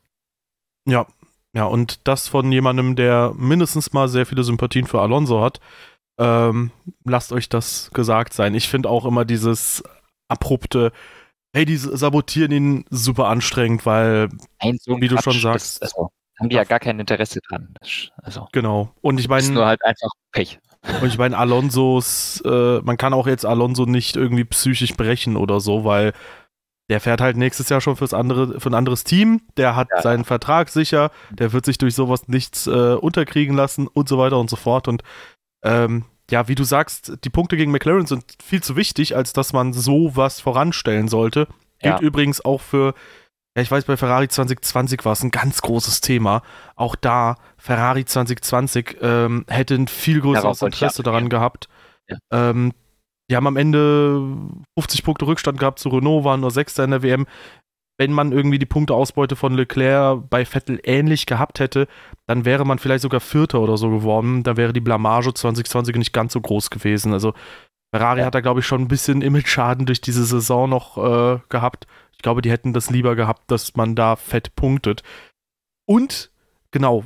Ja, 0.86 1.08
ja, 1.54 1.66
und 1.66 2.08
das 2.08 2.28
von 2.28 2.52
jemandem, 2.52 2.96
der 2.96 3.34
mindestens 3.38 3.94
mal 3.94 4.08
sehr 4.08 4.26
viele 4.26 4.44
Sympathien 4.44 4.88
für 4.88 5.02
Alonso 5.02 5.42
hat. 5.42 5.60
Ähm, 6.18 6.72
lasst 7.04 7.32
euch 7.32 7.50
das 7.50 7.90
gesagt 7.94 8.34
sein. 8.34 8.54
Ich 8.54 8.70
finde 8.70 8.90
auch 8.90 9.06
immer 9.06 9.26
dieses 9.26 9.84
abrupte, 10.28 10.92
hey, 11.54 11.66
die 11.66 11.78
sabotieren 11.78 12.52
ihn 12.52 12.86
super 12.90 13.28
anstrengend, 13.28 13.86
weil, 13.86 14.30
Nein, 14.62 14.78
so 14.82 15.00
wie 15.00 15.08
Quatsch, 15.08 15.28
du 15.28 15.32
schon 15.32 15.42
sagst, 15.42 15.82
das, 15.82 15.94
also, 15.94 16.12
haben 16.40 16.50
die 16.50 16.56
ja 16.56 16.64
gar 16.64 16.80
kein 16.80 17.00
Interesse 17.00 17.40
dran. 17.48 17.74
Also, 18.18 18.48
genau. 18.52 18.94
Und 19.02 19.20
ich 19.20 19.28
meine. 19.28 19.48
nur 19.50 19.66
halt 19.66 19.84
einfach 19.84 20.10
Pech. 20.32 20.60
Und 21.02 21.08
ich 21.08 21.18
meine, 21.18 21.38
Alonsos, 21.38 22.42
äh, 22.44 22.80
man 22.82 22.98
kann 22.98 23.14
auch 23.14 23.28
jetzt 23.28 23.46
Alonso 23.46 23.86
nicht 23.86 24.16
irgendwie 24.16 24.46
psychisch 24.46 24.96
brechen 24.96 25.38
oder 25.38 25.60
so, 25.60 25.84
weil 25.84 26.14
der 26.90 27.00
fährt 27.00 27.22
halt 27.22 27.38
nächstes 27.38 27.70
Jahr 27.70 27.80
schon 27.80 27.96
fürs 27.96 28.14
andere, 28.14 28.60
für 28.60 28.70
ein 28.70 28.74
anderes 28.74 29.04
Team, 29.04 29.42
der 29.56 29.76
hat 29.76 29.88
ja. 29.96 30.02
seinen 30.02 30.26
Vertrag 30.26 30.70
sicher, 30.70 31.12
der 31.30 31.54
wird 31.54 31.66
sich 31.66 31.78
durch 31.78 31.96
sowas 31.96 32.28
nichts 32.28 32.68
äh, 32.68 32.96
unterkriegen 32.96 33.56
lassen 33.56 33.88
und 33.88 34.10
so 34.10 34.18
weiter 34.18 34.40
und 34.40 34.50
so 34.50 34.56
fort. 34.56 34.88
Und 34.88 35.04
ähm, 35.64 36.06
ja, 36.32 36.48
wie 36.48 36.56
du 36.56 36.64
sagst, 36.64 37.14
die 37.24 37.30
Punkte 37.30 37.58
gegen 37.58 37.72
McLaren 37.72 38.06
sind 38.06 38.24
viel 38.44 38.64
zu 38.64 38.76
wichtig, 38.76 39.16
als 39.16 39.34
dass 39.34 39.54
man 39.54 39.74
sowas 39.74 40.40
voranstellen 40.40 41.08
sollte. 41.08 41.48
Gilt 41.80 42.00
ja. 42.00 42.00
übrigens 42.00 42.44
auch 42.44 42.62
für, 42.62 42.94
ja, 43.56 43.62
ich 43.62 43.70
weiß, 43.70 43.86
bei 43.86 43.98
Ferrari 43.98 44.28
2020 44.28 45.04
war 45.04 45.12
es 45.14 45.24
ein 45.24 45.32
ganz 45.32 45.62
großes 45.62 46.02
Thema. 46.02 46.42
Auch 46.76 46.96
da, 46.96 47.36
Ferrari 47.58 48.06
2020 48.06 48.98
ähm, 49.02 49.46
hätte 49.48 49.76
ein 49.76 49.88
viel 49.88 50.22
größeres 50.22 50.62
Interesse 50.62 51.04
daran 51.04 51.30
gehabt. 51.30 51.68
Ja. 52.08 52.18
Ähm, 52.32 52.74
die 53.30 53.36
haben 53.36 53.48
am 53.48 53.58
Ende 53.58 54.22
50 54.78 55.04
Punkte 55.04 55.26
Rückstand 55.26 55.58
gehabt 55.58 55.80
zu 55.80 55.90
Renault, 55.90 56.26
waren 56.26 56.42
nur 56.42 56.52
Sechster 56.52 56.84
in 56.84 56.92
der 56.92 57.02
WM 57.02 57.28
wenn 58.02 58.14
man 58.14 58.32
irgendwie 58.32 58.58
die 58.58 58.66
Punkteausbeute 58.66 59.36
von 59.36 59.54
Leclerc 59.54 60.28
bei 60.28 60.44
Vettel 60.44 60.80
ähnlich 60.84 61.28
gehabt 61.28 61.60
hätte, 61.60 61.88
dann 62.26 62.46
wäre 62.46 62.66
man 62.66 62.80
vielleicht 62.80 63.04
sogar 63.04 63.20
Vierter 63.20 63.60
oder 63.62 63.78
so 63.78 63.92
geworden. 63.92 64.42
Da 64.42 64.58
wäre 64.58 64.74
die 64.74 64.80
Blamage 64.80 65.36
2020 65.36 65.96
nicht 65.98 66.12
ganz 66.12 66.34
so 66.34 66.42
groß 66.42 66.72
gewesen. 66.72 67.14
Also 67.14 67.36
Ferrari 67.94 68.22
ja. 68.22 68.26
hat 68.26 68.34
da, 68.34 68.42
glaube 68.42 68.62
ich, 68.62 68.66
schon 68.66 68.82
ein 68.82 68.88
bisschen 68.88 69.22
Image-Schaden 69.22 69.86
durch 69.86 70.02
diese 70.02 70.26
Saison 70.26 70.68
noch 70.68 70.98
äh, 70.98 71.42
gehabt. 71.50 71.86
Ich 72.14 72.24
glaube, 72.24 72.42
die 72.42 72.50
hätten 72.50 72.74
das 72.74 72.90
lieber 72.90 73.16
gehabt, 73.16 73.44
dass 73.52 73.76
man 73.76 73.94
da 73.94 74.16
fett 74.16 74.56
punktet. 74.56 75.04
Und 75.86 76.32
genau, 76.72 77.04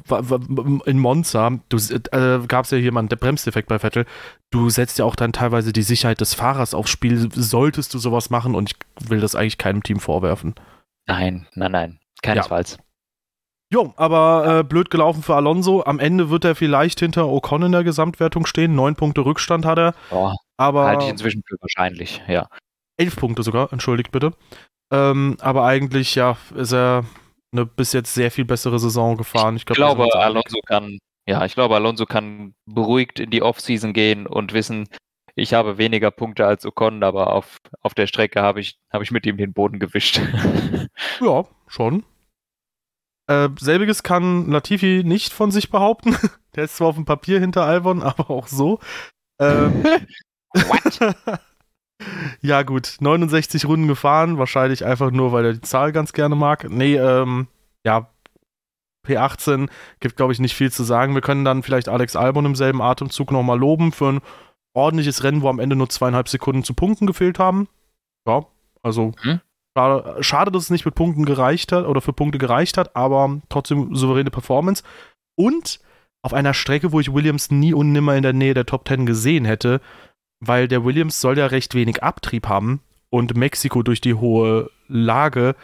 in 0.85 0.99
Monza, 0.99 1.59
äh, 1.73 2.39
gab 2.47 2.63
es 2.63 2.71
ja 2.71 2.77
jemanden, 2.77 3.09
der 3.09 3.17
Bremsdefekt 3.17 3.67
bei 3.67 3.79
Vettel. 3.79 4.05
Du 4.49 4.69
setzt 4.69 4.97
ja 4.97 5.03
auch 5.03 5.17
dann 5.17 5.33
teilweise 5.33 5.73
die 5.73 5.83
Sicherheit 5.83 6.21
des 6.21 6.35
Fahrers 6.35 6.73
aufs 6.73 6.91
Spiel. 6.91 7.29
Solltest 7.33 7.93
du 7.93 7.99
sowas 7.99 8.29
machen 8.29 8.55
und 8.55 8.71
ich 8.71 9.09
will 9.09 9.19
das 9.19 9.35
eigentlich 9.35 9.57
keinem 9.57 9.83
Team 9.83 9.99
vorwerfen. 9.99 10.55
Nein, 11.07 11.47
nein, 11.53 11.71
nein. 11.71 12.00
Keinesfalls. 12.21 12.77
Ja. 12.77 12.83
Jo, 13.74 13.93
aber 13.97 14.59
äh, 14.59 14.63
blöd 14.63 14.89
gelaufen 14.89 15.24
für 15.24 15.35
Alonso. 15.35 15.83
Am 15.83 16.00
Ende 16.00 16.29
wird 16.29 16.45
er 16.45 16.55
vielleicht 16.55 17.00
hinter 17.00 17.27
Ocon 17.27 17.63
in 17.63 17.71
der 17.71 17.83
Gesamtwertung 17.83 18.45
stehen. 18.45 18.75
Neun 18.75 18.95
Punkte 18.95 19.25
Rückstand 19.25 19.65
hat 19.65 19.79
er. 19.79 19.95
Oh, 20.12 20.31
aber 20.57 20.85
halte 20.85 21.05
ich 21.05 21.12
inzwischen 21.12 21.43
für 21.47 21.57
wahrscheinlich, 21.59 22.21
ja. 22.27 22.47
Elf 22.97 23.15
Punkte 23.15 23.43
sogar, 23.43 23.74
entschuldigt 23.74 24.12
bitte. 24.12 24.33
Ähm, 24.93 25.38
aber 25.41 25.65
eigentlich, 25.65 26.15
ja, 26.15 26.38
ist 26.55 26.74
er 26.74 27.05
eine 27.51 27.65
bis 27.65 27.93
jetzt 27.93 28.13
sehr 28.13 28.31
viel 28.31 28.45
bessere 28.45 28.79
Saison 28.79 29.17
gefahren. 29.17 29.55
Ich, 29.55 29.63
ich 29.63 29.75
glaube, 29.75 30.07
Alonso 30.13 30.59
kann, 30.65 31.00
ja, 31.27 31.43
ich 31.43 31.55
glaube, 31.55 31.75
Alonso 31.75 32.05
kann 32.05 32.53
beruhigt 32.65 33.19
in 33.19 33.31
die 33.31 33.41
Offseason 33.41 33.93
gehen 33.93 34.27
und 34.27 34.53
wissen, 34.53 34.88
ich 35.36 35.54
habe 35.54 35.77
weniger 35.77 36.12
Punkte 36.12 36.46
als 36.46 36.65
Ocon, 36.65 37.04
aber 37.04 37.34
auf, 37.34 37.60
auf 37.82 37.94
der 37.94 38.08
Strecke 38.08 38.42
habe 38.42 38.62
ich, 38.62 38.80
hab 38.89 39.01
ich 39.01 39.12
mit 39.12 39.25
ihm 39.25 39.38
den 39.38 39.54
Boden 39.54 39.80
gewischt. 39.80 40.22
ja, 41.22 41.44
schon. 41.68 42.04
Äh, 43.27 43.50
selbiges 43.60 44.04
kann 44.04 44.50
Latifi 44.50 45.04
nicht 45.04 45.34
von 45.34 45.51
sich 45.51 45.70
behaupten. 45.70 46.15
Der 46.56 46.65
ist 46.65 46.77
zwar 46.77 46.88
auf 46.88 46.96
dem 46.96 47.06
Papier 47.06 47.39
hinter 47.39 47.65
Albon, 47.65 48.01
aber 48.04 48.30
auch 48.30 48.48
so. 48.48 48.80
Ähm, 49.39 49.84
ja, 52.42 52.63
gut. 52.63 52.96
69 53.01 53.65
Runden 53.65 53.88
gefahren. 53.88 54.38
Wahrscheinlich 54.38 54.86
einfach 54.86 55.12
nur, 55.12 55.34
weil 55.34 55.46
er 55.46 55.54
die 55.54 55.62
Zahl 55.62 55.92
ganz 55.92 56.13
gerne 56.13 56.36
mag. 56.36 56.70
Nee, 56.70 56.96
ähm, 56.96 57.48
ja. 57.84 58.10
P18 59.06 59.70
gibt, 60.00 60.15
glaube 60.15 60.34
ich, 60.34 60.39
nicht 60.39 60.56
viel 60.56 60.72
zu 60.72 60.84
sagen. 60.84 61.13
Wir 61.13 61.22
können 61.22 61.46
dann 61.46 61.62
vielleicht 61.62 61.89
Alex 61.89 62.15
Albon 62.15 62.46
im 62.46 62.56
selben 62.56 62.82
Atemzug 62.82 63.32
nochmal 63.32 63.60
loben 63.60 63.92
für 63.92 64.13
ein 64.13 64.22
ordentliches 64.75 65.24
Rennen, 65.24 65.41
wo 65.41 65.50
am 65.50 65.60
Ende 65.60 65.75
nur 65.75 65.89
zweieinhalb 65.89 66.27
Sekunden 66.29 66.63
zu 66.63 66.74
Punkten 66.74 67.08
gefehlt 67.08 67.39
haben. 67.39 67.67
Ja, 68.27 68.46
also 68.84 69.13
mhm. 69.24 69.41
schade, 69.75 70.24
schade, 70.24 70.51
dass 70.51 70.63
es 70.63 70.70
nicht 70.70 70.86
mit 70.86 70.96
Punkten 70.96 71.25
gereicht 71.25 71.72
hat 71.72 71.86
oder 71.86 72.01
für 72.01 72.13
Punkte 72.13 72.38
gereicht 72.38 72.77
hat, 72.77 72.96
aber 72.96 73.41
trotzdem 73.50 73.96
souveräne 73.96 74.32
Performance. 74.32 74.84
Und 75.36 75.79
auf 76.22 76.34
einer 76.34 76.53
Strecke, 76.53 76.91
wo 76.91 77.00
ich 77.00 77.13
Williams 77.13 77.51
nie 77.51 77.74
und 77.74 77.91
nimmer 77.91 78.15
in 78.15 78.24
der 78.24 78.34
Nähe 78.34 78.53
der 78.53 78.65
Top 78.65 78.88
10 78.88 79.05
gesehen 79.05 79.46
hätte, 79.46 79.79
weil 80.39 80.67
der 80.67 80.84
Williams 80.84 81.22
soll 81.22 81.38
ja 81.38 81.48
recht 81.48 81.75
wenig 81.75 82.03
Abtrieb 82.03 82.48
haben 82.48 82.82
und 83.10 83.36
Mexiko 83.36 83.84
durch 83.84 84.01
die 84.01 84.15
hohe 84.15 84.70
Lage 84.88 85.55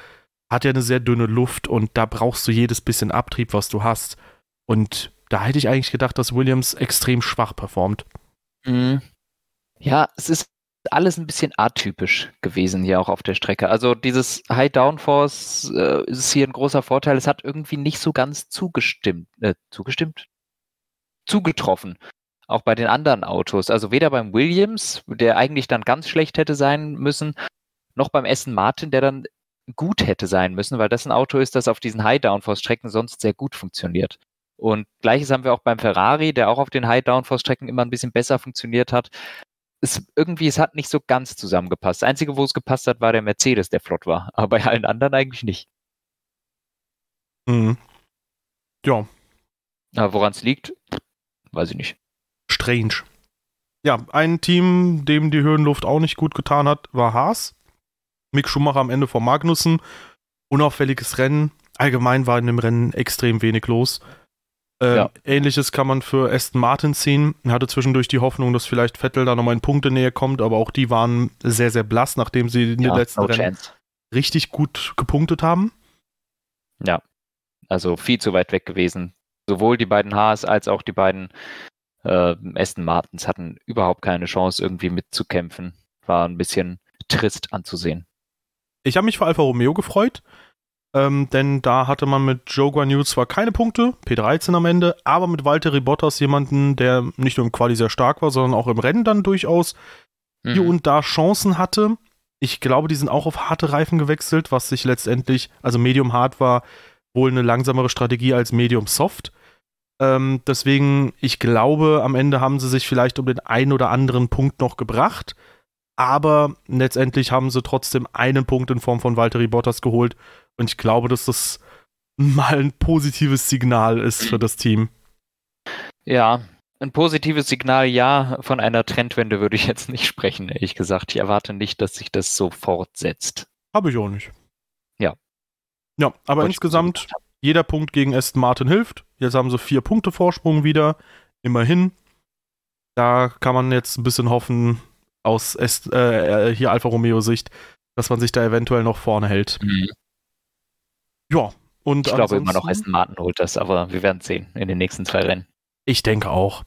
hat 0.52 0.66
ja 0.66 0.70
eine 0.70 0.82
sehr 0.82 1.00
dünne 1.00 1.26
Luft 1.26 1.68
und 1.68 1.92
da 1.94 2.06
brauchst 2.06 2.48
du 2.48 2.52
jedes 2.52 2.82
bisschen 2.82 3.12
Abtrieb, 3.12 3.54
was 3.54 3.70
du 3.70 3.84
hast. 3.84 4.18
Und 4.68 5.12
da 5.30 5.44
hätte 5.44 5.58
ich 5.58 5.68
eigentlich 5.68 5.92
gedacht, 5.92 6.18
dass 6.18 6.36
Williams 6.36 6.74
extrem 6.74 7.22
schwach 7.22 7.56
performt. 7.56 8.06
Mhm. 8.66 9.02
Ja, 9.80 10.10
es 10.18 10.30
ist 10.30 10.48
alles 10.90 11.18
ein 11.18 11.28
bisschen 11.28 11.52
atypisch 11.58 12.32
gewesen 12.42 12.84
hier 12.84 13.00
auch 13.00 13.10
auf 13.10 13.24
der 13.24 13.36
Strecke. 13.36 13.70
Also 13.70 13.96
dieses 13.96 14.44
High 14.50 14.72
Downforce 14.72 15.72
äh, 15.76 16.04
ist 16.10 16.32
hier 16.34 16.48
ein 16.48 16.54
großer 16.54 16.82
Vorteil. 16.82 17.18
Es 17.18 17.28
hat 17.28 17.44
irgendwie 17.44 17.78
nicht 17.78 18.00
so 18.00 18.14
ganz 18.14 18.50
zugestimmt, 18.50 19.28
äh, 19.42 19.56
zugestimmt, 19.72 20.28
zugetroffen. 21.26 21.98
Auch 22.48 22.62
bei 22.64 22.76
den 22.76 22.88
anderen 22.88 23.24
Autos. 23.24 23.70
Also 23.70 23.92
weder 23.92 24.10
beim 24.10 24.34
Williams, 24.34 25.04
der 25.08 25.38
eigentlich 25.38 25.68
dann 25.68 25.82
ganz 25.84 26.10
schlecht 26.10 26.38
hätte 26.38 26.56
sein 26.56 26.94
müssen, 26.94 27.36
noch 27.96 28.10
beim 28.10 28.26
Aston 28.26 28.54
Martin, 28.54 28.92
der 28.92 29.02
dann 29.02 29.26
gut 29.76 30.06
hätte 30.06 30.28
sein 30.28 30.54
müssen, 30.56 30.80
weil 30.80 30.90
das 30.90 31.06
ein 31.06 31.12
Auto 31.12 31.40
ist, 31.40 31.56
das 31.56 31.68
auf 31.68 31.80
diesen 31.80 32.04
High 32.04 32.22
Downforce 32.22 32.60
Strecken 32.60 32.90
sonst 32.90 33.22
sehr 33.22 33.34
gut 33.34 33.56
funktioniert. 33.56 34.18
Und 34.62 34.86
gleiches 35.02 35.32
haben 35.32 35.44
wir 35.44 35.54
auch 35.54 35.64
beim 35.64 35.80
Ferrari, 35.80 36.34
der 36.34 36.48
auch 36.48 36.60
auf 36.60 36.70
den 36.70 36.88
High-Downforce-Strecken 36.88 37.68
immer 37.68 37.82
ein 37.82 37.90
bisschen 37.90 38.12
besser 38.12 38.38
funktioniert 38.38 38.94
hat. 38.94 39.10
Es, 39.82 40.06
irgendwie, 40.16 40.46
es 40.46 40.60
hat 40.60 40.76
nicht 40.76 40.88
so 40.88 41.00
ganz 41.00 41.36
zusammengepasst. 41.36 42.04
Das 42.04 42.10
Einzige, 42.10 42.38
wo 42.38 42.44
es 42.44 42.54
gepasst 42.54 42.86
hat, 42.86 43.02
war 43.02 43.12
der 43.12 43.24
Mercedes, 43.24 43.70
der 43.70 43.80
flott 43.80 44.06
war. 44.06 44.30
Aber 44.34 44.50
bei 44.50 44.64
allen 44.64 44.86
anderen 44.86 45.16
eigentlich 45.16 45.42
nicht. 45.42 45.68
Mhm. 47.48 47.78
Ja. 48.86 49.08
Aber 49.96 50.14
woran 50.14 50.32
es 50.32 50.44
liegt, 50.44 50.74
weiß 51.52 51.72
ich 51.72 51.78
nicht. 51.78 51.98
Strange. 52.48 53.04
Ja, 53.84 54.06
ein 54.12 54.42
Team, 54.42 55.06
dem 55.06 55.32
die 55.32 55.42
Höhenluft 55.42 55.86
auch 55.86 56.00
nicht 56.00 56.18
gut 56.18 56.36
getan 56.36 56.68
hat, 56.68 56.88
war 56.92 57.14
Haas. 57.14 57.56
Mick 58.32 58.48
Schumacher 58.48 58.80
am 58.80 58.92
Ende 58.92 59.08
vor 59.08 59.22
Magnussen. 59.22 59.82
Unauffälliges 60.50 61.18
Rennen. 61.18 61.52
Allgemein 61.78 62.28
war 62.28 62.38
in 62.38 62.46
dem 62.46 62.60
Rennen 62.60 62.94
extrem 62.94 63.42
wenig 63.42 63.66
los. 63.66 64.02
Äh, 64.82 64.96
ja. 64.96 65.12
Ähnliches 65.24 65.72
kann 65.72 65.86
man 65.86 66.02
für 66.02 66.32
Aston 66.32 66.60
Martin 66.60 66.94
ziehen. 66.96 67.36
Hatte 67.48 67.68
zwischendurch 67.68 68.08
die 68.08 68.20
Hoffnung, 68.20 68.52
dass 68.52 68.66
vielleicht 68.66 68.98
Vettel 68.98 69.26
da 69.26 69.36
nochmal 69.36 69.54
in 69.54 69.62
Punkte 69.62 69.92
näher 69.92 70.12
kommt, 70.12 70.42
aber 70.42 70.58
auch 70.58 70.72
die 70.72 70.90
waren 70.90 71.30
sehr, 71.44 71.70
sehr 71.70 71.84
blass, 71.84 72.18
nachdem 72.18 72.50
sie 72.50 72.74
in 72.74 72.82
den 72.82 72.96
letzten 72.96 73.22
no 73.22 73.28
Rennen 73.28 73.56
chance. 73.56 73.74
richtig 74.14 74.50
gut 74.50 74.94
gepunktet 74.98 75.44
haben. 75.44 75.72
Ja, 76.84 77.04
also 77.70 77.96
viel 77.96 78.20
zu 78.20 78.34
weit 78.34 78.52
weg 78.52 78.66
gewesen. 78.66 79.14
Sowohl 79.48 79.78
die 79.78 79.86
beiden 79.86 80.16
Haas 80.16 80.46
als 80.46 80.68
auch 80.68 80.82
die 80.82 80.94
beiden 80.94 81.30
äh, 82.04 82.36
Aston 82.56 82.84
Martins 82.84 83.28
hatten 83.28 83.58
überhaupt 83.68 84.02
keine 84.02 84.26
Chance, 84.26 84.64
irgendwie 84.64 84.90
mitzukämpfen. 84.90 85.74
War 86.08 86.28
ein 86.28 86.38
bisschen 86.38 86.80
trist 87.08 87.54
anzusehen. 87.54 88.08
Ich 88.84 88.98
habe 88.98 89.06
mich 89.06 89.20
für 89.20 89.28
Alfa 89.28 89.44
Romeo 89.44 89.76
gefreut. 89.76 90.24
Ähm, 90.94 91.30
denn 91.32 91.62
da 91.62 91.88
hatte 91.88 92.06
man 92.06 92.26
mit 92.26 92.42
Joe 92.48 92.72
Guanyu 92.72 93.04
zwar 93.04 93.26
keine 93.26 93.54
Punkte, 93.54 93.94
P13 94.06 94.56
am 94.56 94.66
Ende, 94.66 94.98
aber 95.06 95.28
mit 95.28 95.46
Walter 95.46 95.80
Bottas 95.80 96.20
jemanden, 96.20 96.76
der 96.76 97.06
nicht 97.16 97.38
nur 97.38 97.46
im 97.46 97.52
Quali 97.54 97.76
sehr 97.76 97.90
stark 97.90 98.22
war, 98.22 98.30
sondern 98.30 98.60
auch 98.60 98.68
im 98.68 98.80
Rennen 98.80 99.06
dann 99.06 99.24
durchaus 99.24 99.76
mhm. 100.44 100.54
hier 100.54 100.66
und 100.66 100.86
da 100.86 101.02
Chancen 101.02 101.58
hatte. 101.58 101.98
Ich 102.42 102.60
glaube, 102.60 102.90
die 102.90 102.96
sind 102.96 103.08
auch 103.08 103.26
auf 103.26 103.50
harte 103.50 103.72
Reifen 103.72 104.00
gewechselt, 104.00 104.52
was 104.52 104.68
sich 104.68 104.84
letztendlich, 104.84 105.50
also 105.62 105.80
Medium 105.80 106.12
Hard 106.12 106.40
war 106.40 106.64
wohl 107.14 107.30
eine 107.30 107.42
langsamere 107.42 107.90
Strategie 107.90 108.34
als 108.34 108.52
Medium 108.52 108.88
Soft. 108.88 109.32
Ähm, 110.02 110.42
deswegen, 110.46 111.14
ich 111.22 111.40
glaube, 111.40 112.02
am 112.04 112.16
Ende 112.16 112.42
haben 112.42 112.60
sie 112.60 112.68
sich 112.68 112.88
vielleicht 112.88 113.18
um 113.20 113.28
den 113.28 113.40
einen 113.40 113.72
oder 113.72 113.90
anderen 113.90 114.28
Punkt 114.28 114.60
noch 114.60 114.76
gebracht 114.76 115.36
aber 116.02 116.56
letztendlich 116.68 117.32
haben 117.32 117.52
sie 117.52 117.62
trotzdem 117.62 118.08
einen 118.12 118.46
Punkt 118.46 118.72
in 118.72 118.80
Form 118.80 119.00
von 119.00 119.18
Valtteri 119.18 119.46
Bottas 119.46 119.82
geholt 119.82 120.16
und 120.58 120.70
ich 120.70 120.78
glaube, 120.78 121.08
dass 121.08 121.26
das 121.26 121.60
mal 122.18 122.60
ein 122.60 122.72
positives 122.72 123.50
Signal 123.50 124.00
ist 124.00 124.24
für 124.24 124.40
das 124.40 124.56
Team. 124.56 124.90
Ja, 126.06 126.42
ein 126.80 126.92
positives 126.92 127.48
Signal, 127.48 127.86
ja. 127.86 128.38
Von 128.42 128.60
einer 128.60 128.86
Trendwende 128.86 129.40
würde 129.40 129.56
ich 129.56 129.68
jetzt 129.68 129.90
nicht 129.90 130.08
sprechen, 130.08 130.50
ehrlich 130.50 130.76
gesagt. 130.76 131.12
Ich 131.12 131.18
erwarte 131.18 131.54
nicht, 131.54 131.82
dass 131.82 131.96
sich 131.96 132.12
das 132.12 132.36
so 132.36 132.50
fortsetzt. 132.50 133.48
Habe 133.74 133.92
ich 133.92 133.98
auch 133.98 134.10
nicht. 134.10 134.32
Ja. 135.00 135.14
Ja, 135.98 136.14
aber 136.26 136.42
Wollte 136.42 136.48
insgesamt, 136.48 137.08
jeder 137.42 137.64
Punkt 137.64 137.94
gegen 137.94 138.16
Aston 138.16 138.42
Martin 138.42 138.68
hilft. 138.68 139.06
Jetzt 139.18 139.36
haben 139.36 139.52
sie 139.52 139.60
vier 139.60 139.82
Punkte 139.82 140.12
Vorsprung 140.12 140.64
wieder. 140.64 140.98
Immerhin. 141.44 141.92
Da 142.96 143.30
kann 143.40 143.56
man 143.56 143.72
jetzt 143.72 143.98
ein 143.98 144.04
bisschen 144.04 144.30
hoffen, 144.30 144.82
aus 145.24 145.56
Est 145.56 145.92
äh, 145.94 146.50
äh, 146.50 146.56
hier 146.56 146.72
Alfa 146.72 146.90
Romeo 146.90 147.22
Sicht, 147.22 147.50
dass 147.96 148.10
man 148.10 148.20
sich 148.20 148.32
da 148.32 148.44
eventuell 148.44 148.84
noch 148.84 148.98
vorne 148.98 149.28
hält. 149.28 149.60
Mhm. 149.62 149.90
Ja, 151.32 151.52
und 151.84 152.08
ich 152.08 152.14
glaube 152.14 152.36
immer 152.36 152.54
noch 152.54 152.68
Aston 152.68 152.92
Martin 152.92 153.18
holt 153.18 153.40
das, 153.40 153.58
aber 153.58 153.92
wir 153.92 154.04
werden 154.04 154.22
sehen 154.22 154.48
in 154.54 154.68
den 154.68 154.78
nächsten 154.78 155.06
zwei 155.06 155.20
Rennen. 155.20 155.48
Ich 155.86 156.04
denke 156.04 156.30
auch. 156.30 156.64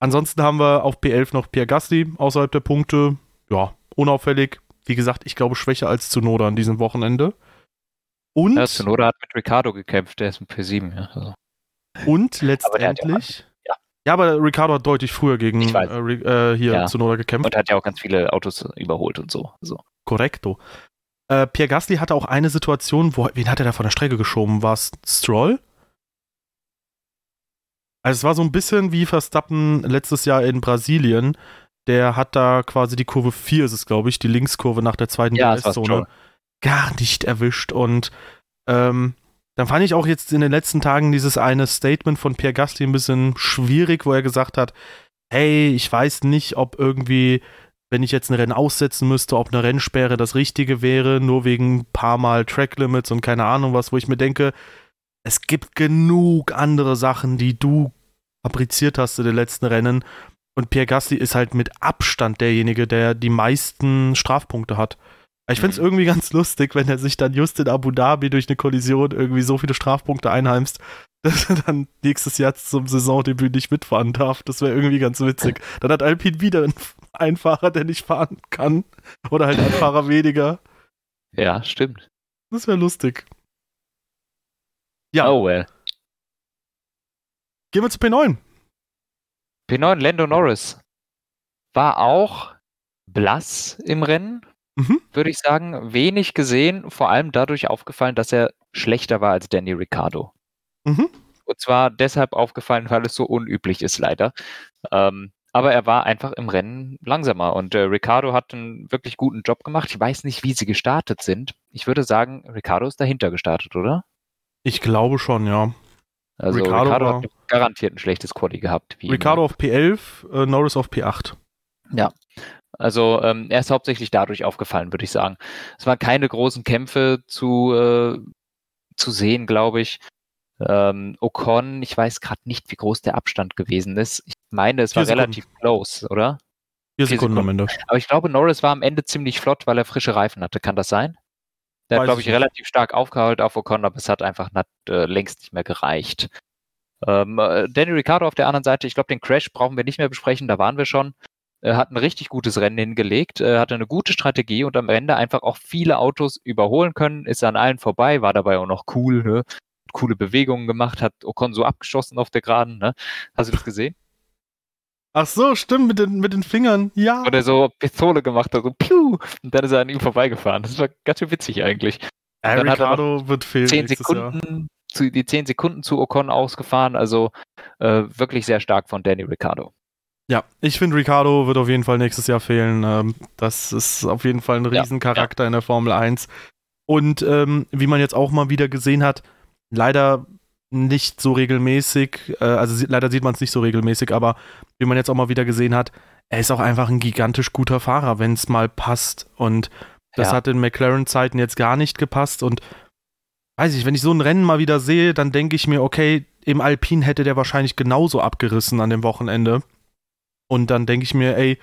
Ansonsten 0.00 0.42
haben 0.42 0.58
wir 0.58 0.84
auf 0.84 1.00
P11 1.00 1.30
noch 1.32 1.50
Pierre 1.50 1.66
Gasly 1.66 2.12
außerhalb 2.18 2.52
der 2.52 2.60
Punkte. 2.60 3.16
Ja, 3.50 3.74
unauffällig. 3.96 4.60
Wie 4.84 4.94
gesagt, 4.94 5.22
ich 5.26 5.34
glaube 5.34 5.56
schwächer 5.56 5.88
als 5.88 6.08
Zunoda 6.08 6.46
an 6.46 6.56
diesem 6.56 6.78
Wochenende. 6.78 7.34
Und 8.32 8.56
ja, 8.56 8.66
Zunoda 8.66 9.06
hat 9.08 9.16
mit 9.20 9.34
Ricardo 9.34 9.72
gekämpft, 9.72 10.20
der 10.20 10.28
ist 10.28 10.40
mit 10.40 10.50
P7. 10.50 10.94
Ja, 10.94 11.08
also. 11.12 11.34
Und 12.06 12.42
letztendlich 12.42 13.44
ja, 14.08 14.14
aber 14.14 14.42
Ricardo 14.42 14.72
hat 14.72 14.86
deutlich 14.86 15.12
früher 15.12 15.36
gegen 15.36 15.60
äh, 15.60 15.84
äh, 15.84 16.56
hier 16.56 16.72
ja. 16.72 16.86
Zunoda 16.86 17.16
gekämpft. 17.16 17.44
Und 17.44 17.54
hat 17.54 17.68
ja 17.68 17.76
auch 17.76 17.82
ganz 17.82 18.00
viele 18.00 18.32
Autos 18.32 18.66
überholt 18.76 19.18
und 19.18 19.30
so. 19.30 19.52
so. 19.60 19.80
Korrekto. 20.06 20.58
Äh, 21.28 21.46
Pierre 21.46 21.68
Gasly 21.68 21.96
hatte 21.96 22.14
auch 22.14 22.24
eine 22.24 22.50
Situation, 22.50 23.16
wo, 23.16 23.28
wen 23.34 23.50
hat 23.50 23.60
er 23.60 23.64
da 23.64 23.72
von 23.72 23.84
der 23.84 23.90
Strecke 23.90 24.16
geschoben? 24.16 24.62
War 24.62 24.72
es 24.72 24.90
Stroll? 25.06 25.60
Also 28.02 28.18
es 28.18 28.24
war 28.24 28.34
so 28.34 28.42
ein 28.42 28.52
bisschen 28.52 28.92
wie 28.92 29.06
Verstappen 29.06 29.82
letztes 29.82 30.24
Jahr 30.24 30.42
in 30.42 30.60
Brasilien. 30.60 31.36
Der 31.86 32.16
hat 32.16 32.36
da 32.36 32.62
quasi 32.62 32.96
die 32.96 33.04
Kurve 33.04 33.32
4, 33.32 33.64
ist 33.64 33.72
es 33.72 33.86
glaube 33.86 34.08
ich, 34.08 34.18
die 34.18 34.28
Linkskurve 34.28 34.82
nach 34.82 34.96
der 34.96 35.08
zweiten 35.08 35.36
ja, 35.36 35.56
zone 35.56 36.06
gar 36.62 36.94
nicht 36.98 37.24
erwischt. 37.24 37.72
Und 37.72 38.10
ähm, 38.68 39.14
dann 39.56 39.66
fand 39.66 39.84
ich 39.84 39.94
auch 39.94 40.06
jetzt 40.06 40.32
in 40.32 40.40
den 40.40 40.52
letzten 40.52 40.80
Tagen 40.80 41.12
dieses 41.12 41.36
eine 41.36 41.66
Statement 41.66 42.18
von 42.18 42.34
Pierre 42.34 42.54
Gasly 42.54 42.86
ein 42.86 42.92
bisschen 42.92 43.34
schwierig, 43.36 44.06
wo 44.06 44.12
er 44.12 44.22
gesagt 44.22 44.56
hat, 44.56 44.72
hey, 45.30 45.68
ich 45.68 45.90
weiß 45.90 46.24
nicht, 46.24 46.56
ob 46.56 46.78
irgendwie, 46.78 47.42
wenn 47.90 48.02
ich 48.02 48.12
jetzt 48.12 48.30
ein 48.30 48.34
Rennen 48.34 48.52
aussetzen 48.52 49.08
müsste, 49.08 49.36
ob 49.36 49.52
eine 49.52 49.62
Rennsperre 49.62 50.16
das 50.16 50.34
Richtige 50.34 50.82
wäre, 50.82 51.20
nur 51.20 51.44
wegen 51.44 51.78
ein 51.78 51.86
paar 51.92 52.18
Mal 52.18 52.44
Track 52.44 52.78
Limits 52.78 53.10
und 53.10 53.20
keine 53.20 53.44
Ahnung 53.44 53.72
was, 53.72 53.92
wo 53.92 53.96
ich 53.96 54.08
mir 54.08 54.16
denke, 54.16 54.52
es 55.24 55.42
gibt 55.42 55.74
genug 55.74 56.52
andere 56.52 56.96
Sachen, 56.96 57.38
die 57.38 57.58
du 57.58 57.92
fabriziert 58.44 58.98
hast 58.98 59.18
in 59.18 59.24
den 59.24 59.34
letzten 59.34 59.66
Rennen. 59.66 60.04
Und 60.54 60.70
Pierre 60.70 60.86
Gasly 60.86 61.16
ist 61.16 61.34
halt 61.34 61.54
mit 61.54 61.70
Abstand 61.82 62.40
derjenige, 62.40 62.86
der 62.86 63.14
die 63.14 63.30
meisten 63.30 64.16
Strafpunkte 64.16 64.76
hat. 64.76 64.98
Ich 65.50 65.60
finde 65.60 65.72
es 65.72 65.78
mhm. 65.78 65.84
irgendwie 65.84 66.04
ganz 66.06 66.32
lustig, 66.32 66.74
wenn 66.74 66.88
er 66.88 66.98
sich 66.98 67.16
dann 67.16 67.32
just 67.32 67.60
in 67.60 67.68
Abu 67.68 67.90
Dhabi 67.90 68.30
durch 68.30 68.48
eine 68.48 68.56
Kollision 68.56 69.12
irgendwie 69.12 69.42
so 69.42 69.58
viele 69.58 69.74
Strafpunkte 69.74 70.30
einheimst, 70.30 70.78
dass 71.22 71.50
er 71.50 71.56
dann 71.56 71.88
nächstes 72.02 72.38
Jahr 72.38 72.54
zum 72.54 72.86
Saisondebüt 72.86 73.54
nicht 73.54 73.70
mitfahren 73.70 74.12
darf. 74.12 74.42
Das 74.44 74.60
wäre 74.60 74.74
irgendwie 74.74 75.00
ganz 75.00 75.20
witzig. 75.20 75.60
Dann 75.80 75.90
hat 75.90 76.02
Alpine 76.02 76.40
wieder 76.40 76.66
einen 77.12 77.36
Fahrer, 77.36 77.70
der 77.70 77.84
nicht 77.84 78.06
fahren 78.06 78.40
kann. 78.50 78.84
Oder 79.30 79.46
halt 79.46 79.58
ein 79.58 79.72
Fahrer 79.72 80.08
weniger. 80.08 80.60
Ja, 81.36 81.62
stimmt. 81.64 82.08
Das 82.50 82.66
wäre 82.66 82.78
lustig. 82.78 83.26
Ja. 85.12 85.28
Oh 85.28 85.44
well. 85.44 85.66
Gehen 87.72 87.82
wir 87.82 87.90
zu 87.90 87.98
P9. 87.98 88.36
P9, 89.70 90.00
Lando 90.00 90.26
Norris. 90.26 90.80
War 91.74 91.98
auch 91.98 92.54
blass 93.06 93.78
im 93.84 94.02
Rennen, 94.02 94.40
mhm. 94.76 95.00
würde 95.12 95.30
ich 95.30 95.38
sagen, 95.38 95.92
wenig 95.92 96.34
gesehen, 96.34 96.90
vor 96.90 97.10
allem 97.10 97.32
dadurch 97.32 97.68
aufgefallen, 97.68 98.14
dass 98.14 98.32
er 98.32 98.52
schlechter 98.72 99.20
war 99.20 99.32
als 99.32 99.48
Danny 99.48 99.72
Ricciardo. 99.72 100.32
Mhm. 100.88 101.08
Und 101.44 101.60
zwar 101.60 101.90
deshalb 101.90 102.32
aufgefallen, 102.34 102.90
weil 102.90 103.06
es 103.06 103.14
so 103.14 103.24
unüblich 103.24 103.82
ist, 103.82 103.98
leider. 103.98 104.32
Ähm, 104.92 105.32
aber 105.52 105.72
er 105.72 105.86
war 105.86 106.04
einfach 106.04 106.32
im 106.32 106.48
Rennen 106.50 106.98
langsamer 107.02 107.56
und 107.56 107.74
äh, 107.74 107.80
Ricardo 107.80 108.32
hat 108.34 108.52
einen 108.52 108.90
wirklich 108.92 109.16
guten 109.16 109.40
Job 109.44 109.64
gemacht. 109.64 109.88
Ich 109.90 109.98
weiß 109.98 110.24
nicht, 110.24 110.44
wie 110.44 110.52
sie 110.52 110.66
gestartet 110.66 111.22
sind. 111.22 111.54
Ich 111.70 111.86
würde 111.86 112.04
sagen, 112.04 112.44
Ricardo 112.50 112.86
ist 112.86 113.00
dahinter 113.00 113.30
gestartet, 113.30 113.74
oder? 113.74 114.04
Ich 114.62 114.82
glaube 114.82 115.18
schon, 115.18 115.46
ja. 115.46 115.72
Also 116.36 116.60
Ricardo, 116.60 116.90
war- 116.90 117.22
hat 117.22 117.30
garantiert 117.48 117.94
ein 117.94 117.98
schlechtes 117.98 118.34
Quali 118.34 118.58
gehabt. 118.60 118.98
Ricardo 119.02 119.42
auf 119.42 119.56
P11, 119.58 120.30
äh, 120.30 120.46
Norris 120.46 120.76
auf 120.76 120.90
P8. 120.90 121.34
immer. 121.90 122.12
Also 122.78 123.22
ähm, 123.22 123.46
er 123.50 123.60
ist 123.60 123.70
hauptsächlich 123.70 124.10
dadurch 124.10 124.44
aufgefallen, 124.44 124.92
würde 124.92 125.04
ich 125.04 125.10
sagen. 125.10 125.36
Es 125.78 125.86
waren 125.86 125.98
keine 125.98 126.28
großen 126.28 126.62
Kämpfe 126.62 127.20
zu, 127.26 127.72
äh, 127.74 128.18
zu 128.96 129.10
sehen, 129.10 129.46
glaube 129.46 129.80
ich. 129.80 129.98
Ähm, 130.60 131.16
Ocon, 131.20 131.82
ich 131.82 131.96
weiß 131.96 132.20
gerade 132.20 132.40
nicht, 132.44 132.70
wie 132.70 132.76
groß 132.76 133.02
der 133.02 133.14
Abstand 133.14 133.56
gewesen 133.56 133.96
ist. 133.96 134.22
Ich 134.26 134.34
meine, 134.50 134.82
es 134.82 134.96
war 134.96 135.04
Sekunden. 135.04 135.20
relativ 135.20 135.46
close, 135.60 136.06
oder? 136.08 136.38
Vier 136.96 137.06
Vier 137.06 137.16
Sekunden 137.16 137.38
am 137.38 137.44
Sekunden. 137.44 137.68
Ende. 137.68 137.84
Aber 137.86 137.98
ich 137.98 138.08
glaube, 138.08 138.28
Norris 138.28 138.62
war 138.62 138.72
am 138.72 138.82
Ende 138.82 139.04
ziemlich 139.04 139.40
flott, 139.40 139.66
weil 139.66 139.78
er 139.78 139.84
frische 139.84 140.16
Reifen 140.16 140.42
hatte. 140.42 140.58
Kann 140.58 140.74
das 140.74 140.88
sein? 140.88 141.16
Der 141.90 141.98
Weiß 141.98 142.00
hat, 142.00 142.06
glaube 142.06 142.20
ich 142.20 142.26
ich, 142.26 142.32
nicht. 142.32 142.40
relativ 142.40 142.66
stark 142.66 142.92
aufgeholt 142.92 143.40
auf 143.40 143.56
Ocon, 143.56 143.84
aber 143.84 143.96
es 143.96 144.08
hat 144.08 144.20
einfach 144.20 144.50
nicht, 144.52 144.66
äh, 144.88 145.06
längst 145.06 145.40
nicht 145.40 145.52
mehr 145.52 145.64
gereicht. 145.64 146.28
Ähm, 147.06 147.38
äh, 147.38 147.68
Danny 147.68 147.92
Ricciardo 147.92 148.26
auf 148.26 148.34
der 148.34 148.48
anderen 148.48 148.64
Seite, 148.64 148.88
ich 148.88 148.94
glaube, 148.94 149.06
den 149.06 149.20
Crash 149.20 149.52
brauchen 149.52 149.76
wir 149.76 149.84
nicht 149.84 149.98
mehr 149.98 150.08
besprechen, 150.08 150.48
da 150.48 150.58
waren 150.58 150.76
wir 150.76 150.86
schon. 150.86 151.14
Er 151.60 151.76
hat 151.76 151.90
ein 151.90 151.96
richtig 151.96 152.28
gutes 152.28 152.60
Rennen 152.60 152.78
hingelegt, 152.78 153.40
hatte 153.40 153.74
eine 153.74 153.86
gute 153.86 154.12
Strategie 154.12 154.62
und 154.62 154.76
am 154.76 154.88
Ende 154.88 155.16
einfach 155.16 155.42
auch 155.42 155.56
viele 155.56 155.98
Autos 155.98 156.38
überholen 156.44 156.94
können, 156.94 157.26
ist 157.26 157.42
an 157.42 157.56
allen 157.56 157.78
vorbei, 157.78 158.22
war 158.22 158.32
dabei 158.32 158.58
auch 158.58 158.66
noch 158.66 158.84
cool, 158.94 159.24
ne? 159.24 159.42
Coole 159.92 160.16
Bewegungen 160.16 160.66
gemacht, 160.66 161.02
hat 161.02 161.14
Ocon 161.24 161.54
so 161.54 161.64
abgeschossen 161.64 162.18
auf 162.18 162.30
der 162.30 162.40
Geraden. 162.40 162.78
Ne? 162.78 162.94
Hast 163.36 163.48
du 163.48 163.52
das 163.52 163.64
gesehen? 163.64 163.94
Ach 165.14 165.26
so, 165.26 165.54
stimmt, 165.54 165.88
mit 165.88 165.98
den, 165.98 166.20
mit 166.20 166.32
den 166.32 166.42
Fingern. 166.42 166.92
Ja. 166.94 167.24
Oder 167.24 167.42
so 167.42 167.70
Pistole 167.78 168.22
gemacht 168.22 168.54
hat, 168.54 168.62
so 168.62 168.72
piu, 168.72 169.18
und 169.42 169.54
dann 169.54 169.64
ist 169.64 169.72
er 169.72 169.80
an 169.80 169.88
ihm 169.88 170.00
vorbeigefahren. 170.00 170.62
Das 170.62 170.78
war 170.78 170.88
ganz 171.04 171.18
schön 171.18 171.30
witzig 171.30 171.62
eigentlich. 171.64 171.98
Dann 172.42 172.58
hat 172.70 172.78
er 172.78 172.84
Ricardo 172.84 173.28
wird 173.28 173.44
fehlen 173.44 173.66
Zehn 173.66 173.86
nächstes 173.86 174.08
Jahr. 174.08 174.32
Sekunden, 174.32 174.68
zu, 174.88 175.10
die 175.10 175.24
zehn 175.24 175.46
Sekunden 175.46 175.82
zu 175.82 175.98
Ocon 175.98 176.30
ausgefahren, 176.30 176.94
also 176.94 177.30
äh, 177.78 178.04
wirklich 178.08 178.46
sehr 178.46 178.60
stark 178.60 178.88
von 178.88 179.02
Danny 179.02 179.22
Ricciardo. 179.22 179.72
Ja, 180.30 180.44
ich 180.60 180.78
finde, 180.78 180.96
Ricardo 180.96 181.46
wird 181.46 181.56
auf 181.56 181.68
jeden 181.68 181.84
Fall 181.84 181.98
nächstes 181.98 182.26
Jahr 182.26 182.40
fehlen. 182.40 182.84
Ähm, 182.84 183.14
das 183.36 183.72
ist 183.72 184.04
auf 184.04 184.24
jeden 184.24 184.42
Fall 184.42 184.58
ein 184.58 184.72
Ja, 184.72 184.82
Riesencharakter 184.82 185.46
in 185.46 185.52
der 185.52 185.62
Formel 185.62 185.92
1. 185.92 186.28
Und 186.86 187.22
ähm, 187.22 187.66
wie 187.70 187.86
man 187.86 187.98
jetzt 187.98 188.14
auch 188.14 188.30
mal 188.30 188.50
wieder 188.50 188.68
gesehen 188.68 189.02
hat, 189.02 189.22
leider 189.70 190.26
nicht 190.70 191.20
so 191.20 191.32
regelmäßig, 191.32 192.36
äh, 192.40 192.44
also 192.44 192.84
leider 192.88 193.10
sieht 193.10 193.24
man 193.24 193.34
es 193.34 193.40
nicht 193.40 193.50
so 193.50 193.60
regelmäßig, 193.60 194.12
aber 194.12 194.36
wie 194.78 194.86
man 194.86 194.96
jetzt 194.96 195.08
auch 195.08 195.14
mal 195.14 195.28
wieder 195.30 195.44
gesehen 195.44 195.74
hat, 195.74 195.92
er 196.30 196.40
ist 196.40 196.50
auch 196.50 196.60
einfach 196.60 196.88
ein 196.90 197.00
gigantisch 197.00 197.52
guter 197.52 197.80
Fahrer, 197.80 198.18
wenn 198.18 198.34
es 198.34 198.48
mal 198.48 198.68
passt. 198.68 199.30
Und 199.36 199.70
das 200.14 200.28
Ja. 200.28 200.34
hat 200.34 200.46
in 200.48 200.60
McLaren-Zeiten 200.60 201.38
jetzt 201.38 201.56
gar 201.56 201.76
nicht 201.76 201.96
gepasst. 201.96 202.42
Und 202.42 202.60
weiß 203.58 203.74
ich, 203.74 203.86
wenn 203.86 203.94
ich 203.94 204.02
so 204.02 204.12
ein 204.12 204.20
Rennen 204.20 204.44
mal 204.44 204.58
wieder 204.58 204.78
sehe, 204.78 205.14
dann 205.14 205.32
denke 205.32 205.56
ich 205.56 205.66
mir, 205.66 205.82
okay, 205.82 206.26
im 206.44 206.60
Alpin 206.60 207.00
hätte 207.02 207.24
der 207.24 207.36
wahrscheinlich 207.36 207.76
genauso 207.76 208.20
abgerissen 208.20 208.80
an 208.80 208.90
dem 208.90 209.02
Wochenende. 209.02 209.62
Und 210.50 210.68
dann 210.70 210.84
denke 210.86 211.04
ich 211.04 211.14
mir, 211.14 211.36
ey, 211.36 211.58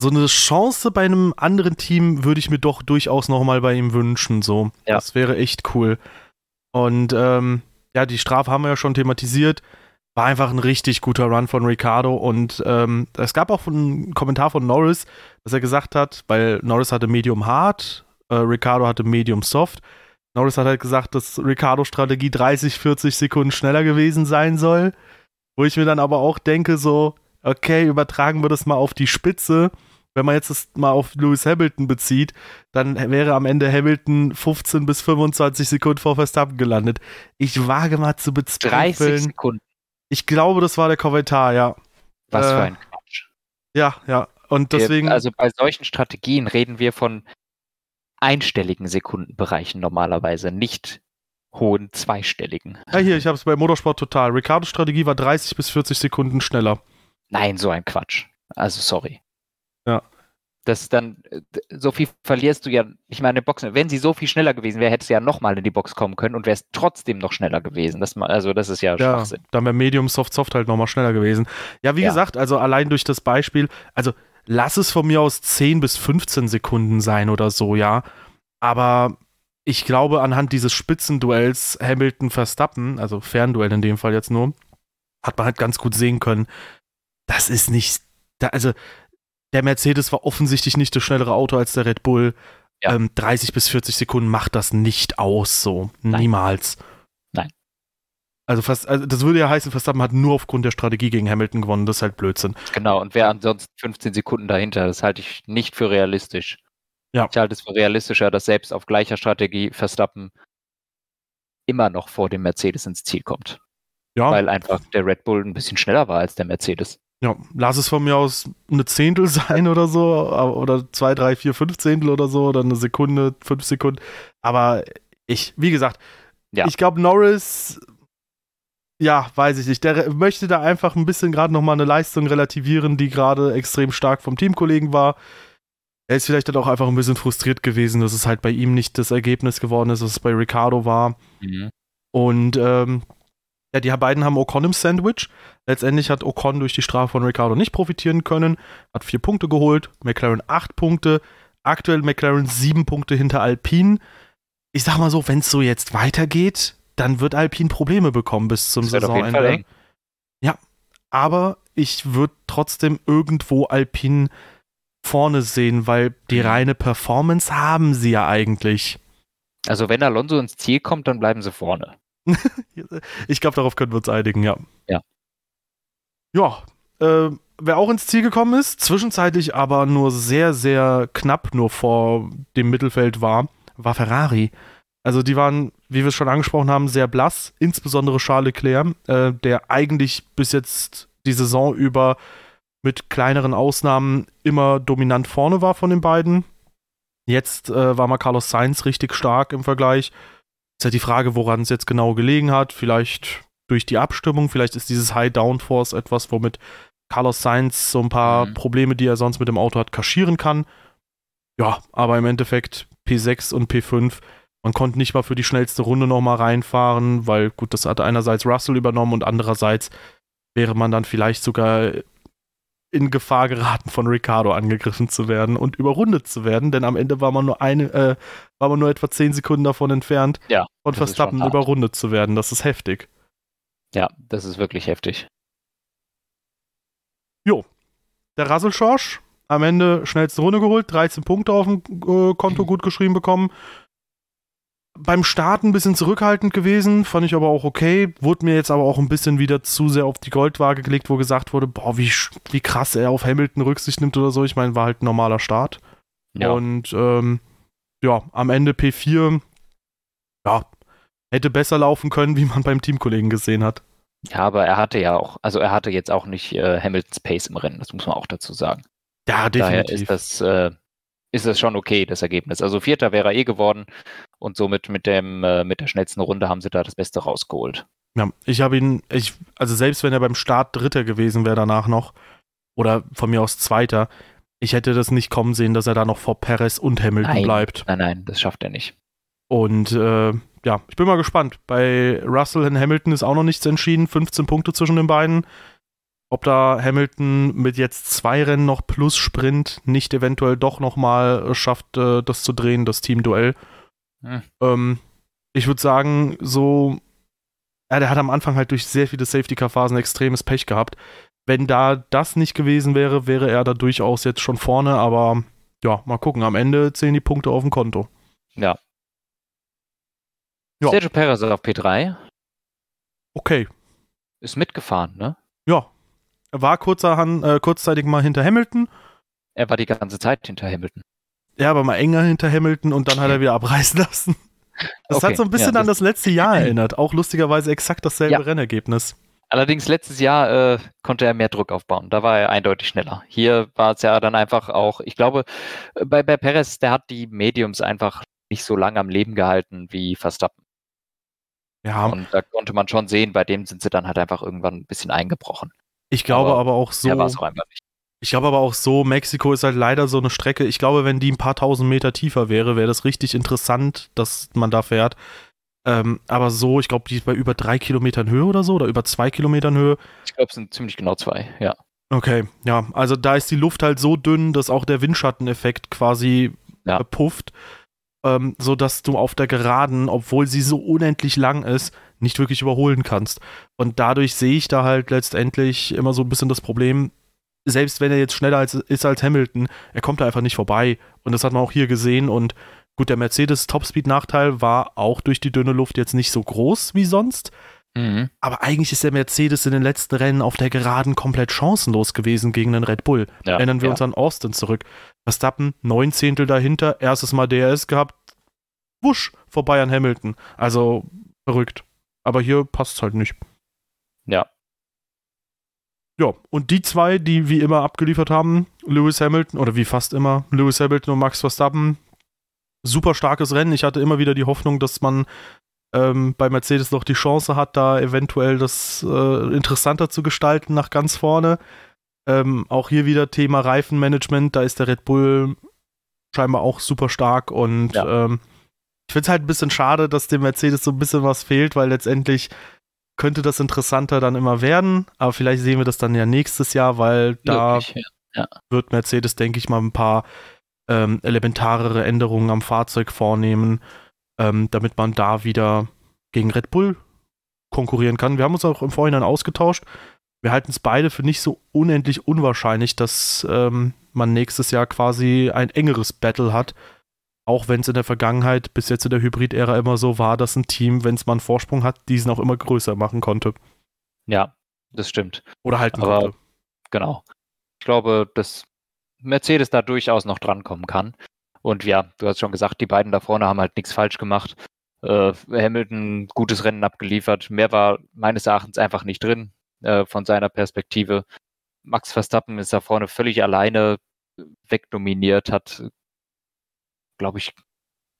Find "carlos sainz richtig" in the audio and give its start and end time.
198.18-199.14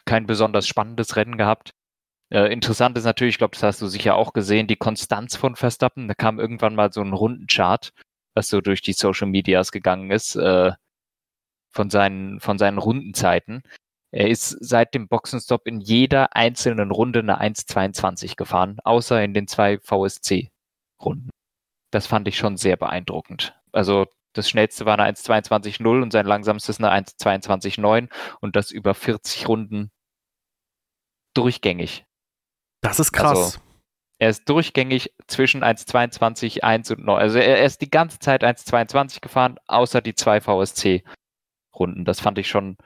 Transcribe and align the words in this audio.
kein 0.07 0.27
besonders 0.27 0.67
spannendes 0.67 1.17
Rennen 1.17 1.39
gehabt. 1.39 1.73
Äh, 2.31 2.53
interessant 2.53 2.97
ist 2.99 3.05
natürlich, 3.05 3.35
ich 3.35 3.39
glaube, 3.39 3.53
das 3.53 3.63
hast 3.63 3.83
du 3.83 3.87
sicher 3.87 4.17
auch 4.17 4.33
gesehen, 4.33 4.67
die 4.67 4.77
Konstanz 4.77 5.37
von 5.37 5.57
Verstappen. 5.57 6.09
Da 6.09 6.15
kam 6.15 6.39
irgendwann 6.39 6.75
mal 6.75 6.93
so 6.93 7.01
ein 7.01 7.13
Rundenchart, 7.13 7.93
was 8.35 8.49
so 8.49 8.61
durch 8.61 8.83
die 8.83 8.93
Social 8.93 9.29
Medias 9.29 9.73
gegangen 9.73 10.11
ist, 10.11 10.37
äh, 10.37 10.73
von 11.71 11.91
seinen, 11.91 12.41
von 12.41 12.59
seinen 12.59 12.79
Rundenzeiten. 12.79 13.63
Er 14.13 14.29
ist 14.29 14.51
seit 14.61 14.95
dem 14.95 15.09
Boxenstopp 15.09 15.67
in 15.67 15.81
jeder 15.81 16.37
einzelnen 16.37 16.93
Runde 16.93 17.19
eine 17.19 17.41
1,22 17.41 18.37
gefahren, 18.37 18.79
außer 18.85 19.23
in 19.23 19.35
den 19.35 19.49
zwei 19.49 19.79
VSC-Runden. 19.79 21.31
Das 21.91 22.07
fand 22.07 22.29
ich 22.29 22.37
schon 22.37 22.57
sehr 22.57 22.77
beeindruckend. 22.77 23.55
Also 23.73 24.07
das 24.35 24.49
schnellste 24.49 24.85
war 24.85 24.99
eine 24.99 25.11
1,22,0 25.11 26.03
und 26.03 26.13
sein 26.13 26.27
langsamstes 26.27 26.79
eine 26.79 26.93
1,22,9 26.93 28.11
und 28.41 28.57
das 28.57 28.71
über 28.71 28.95
40 28.95 29.49
Runden 29.49 29.91
durchgängig. 31.35 32.05
Das 32.83 33.01
ist 33.01 33.13
krass. 33.13 33.39
Also, 33.39 33.59
er 34.19 34.31
ist 34.31 34.49
durchgängig 34.49 35.13
zwischen 35.27 35.65
1,22, 35.65 36.63
1 36.63 36.91
und 36.93 37.05
9. 37.05 37.21
Also 37.21 37.39
er, 37.39 37.59
er 37.59 37.65
ist 37.65 37.81
die 37.81 37.91
ganze 37.91 38.19
Zeit 38.19 38.45
1,22 38.45 39.21
gefahren, 39.21 39.57
außer 39.67 40.01
die 40.01 40.15
zwei 40.15 40.41
VSC-Runden. 40.41 42.05
Das 42.05 42.21
fand 42.21 42.39
ich 42.39 42.49
schon 42.49 42.77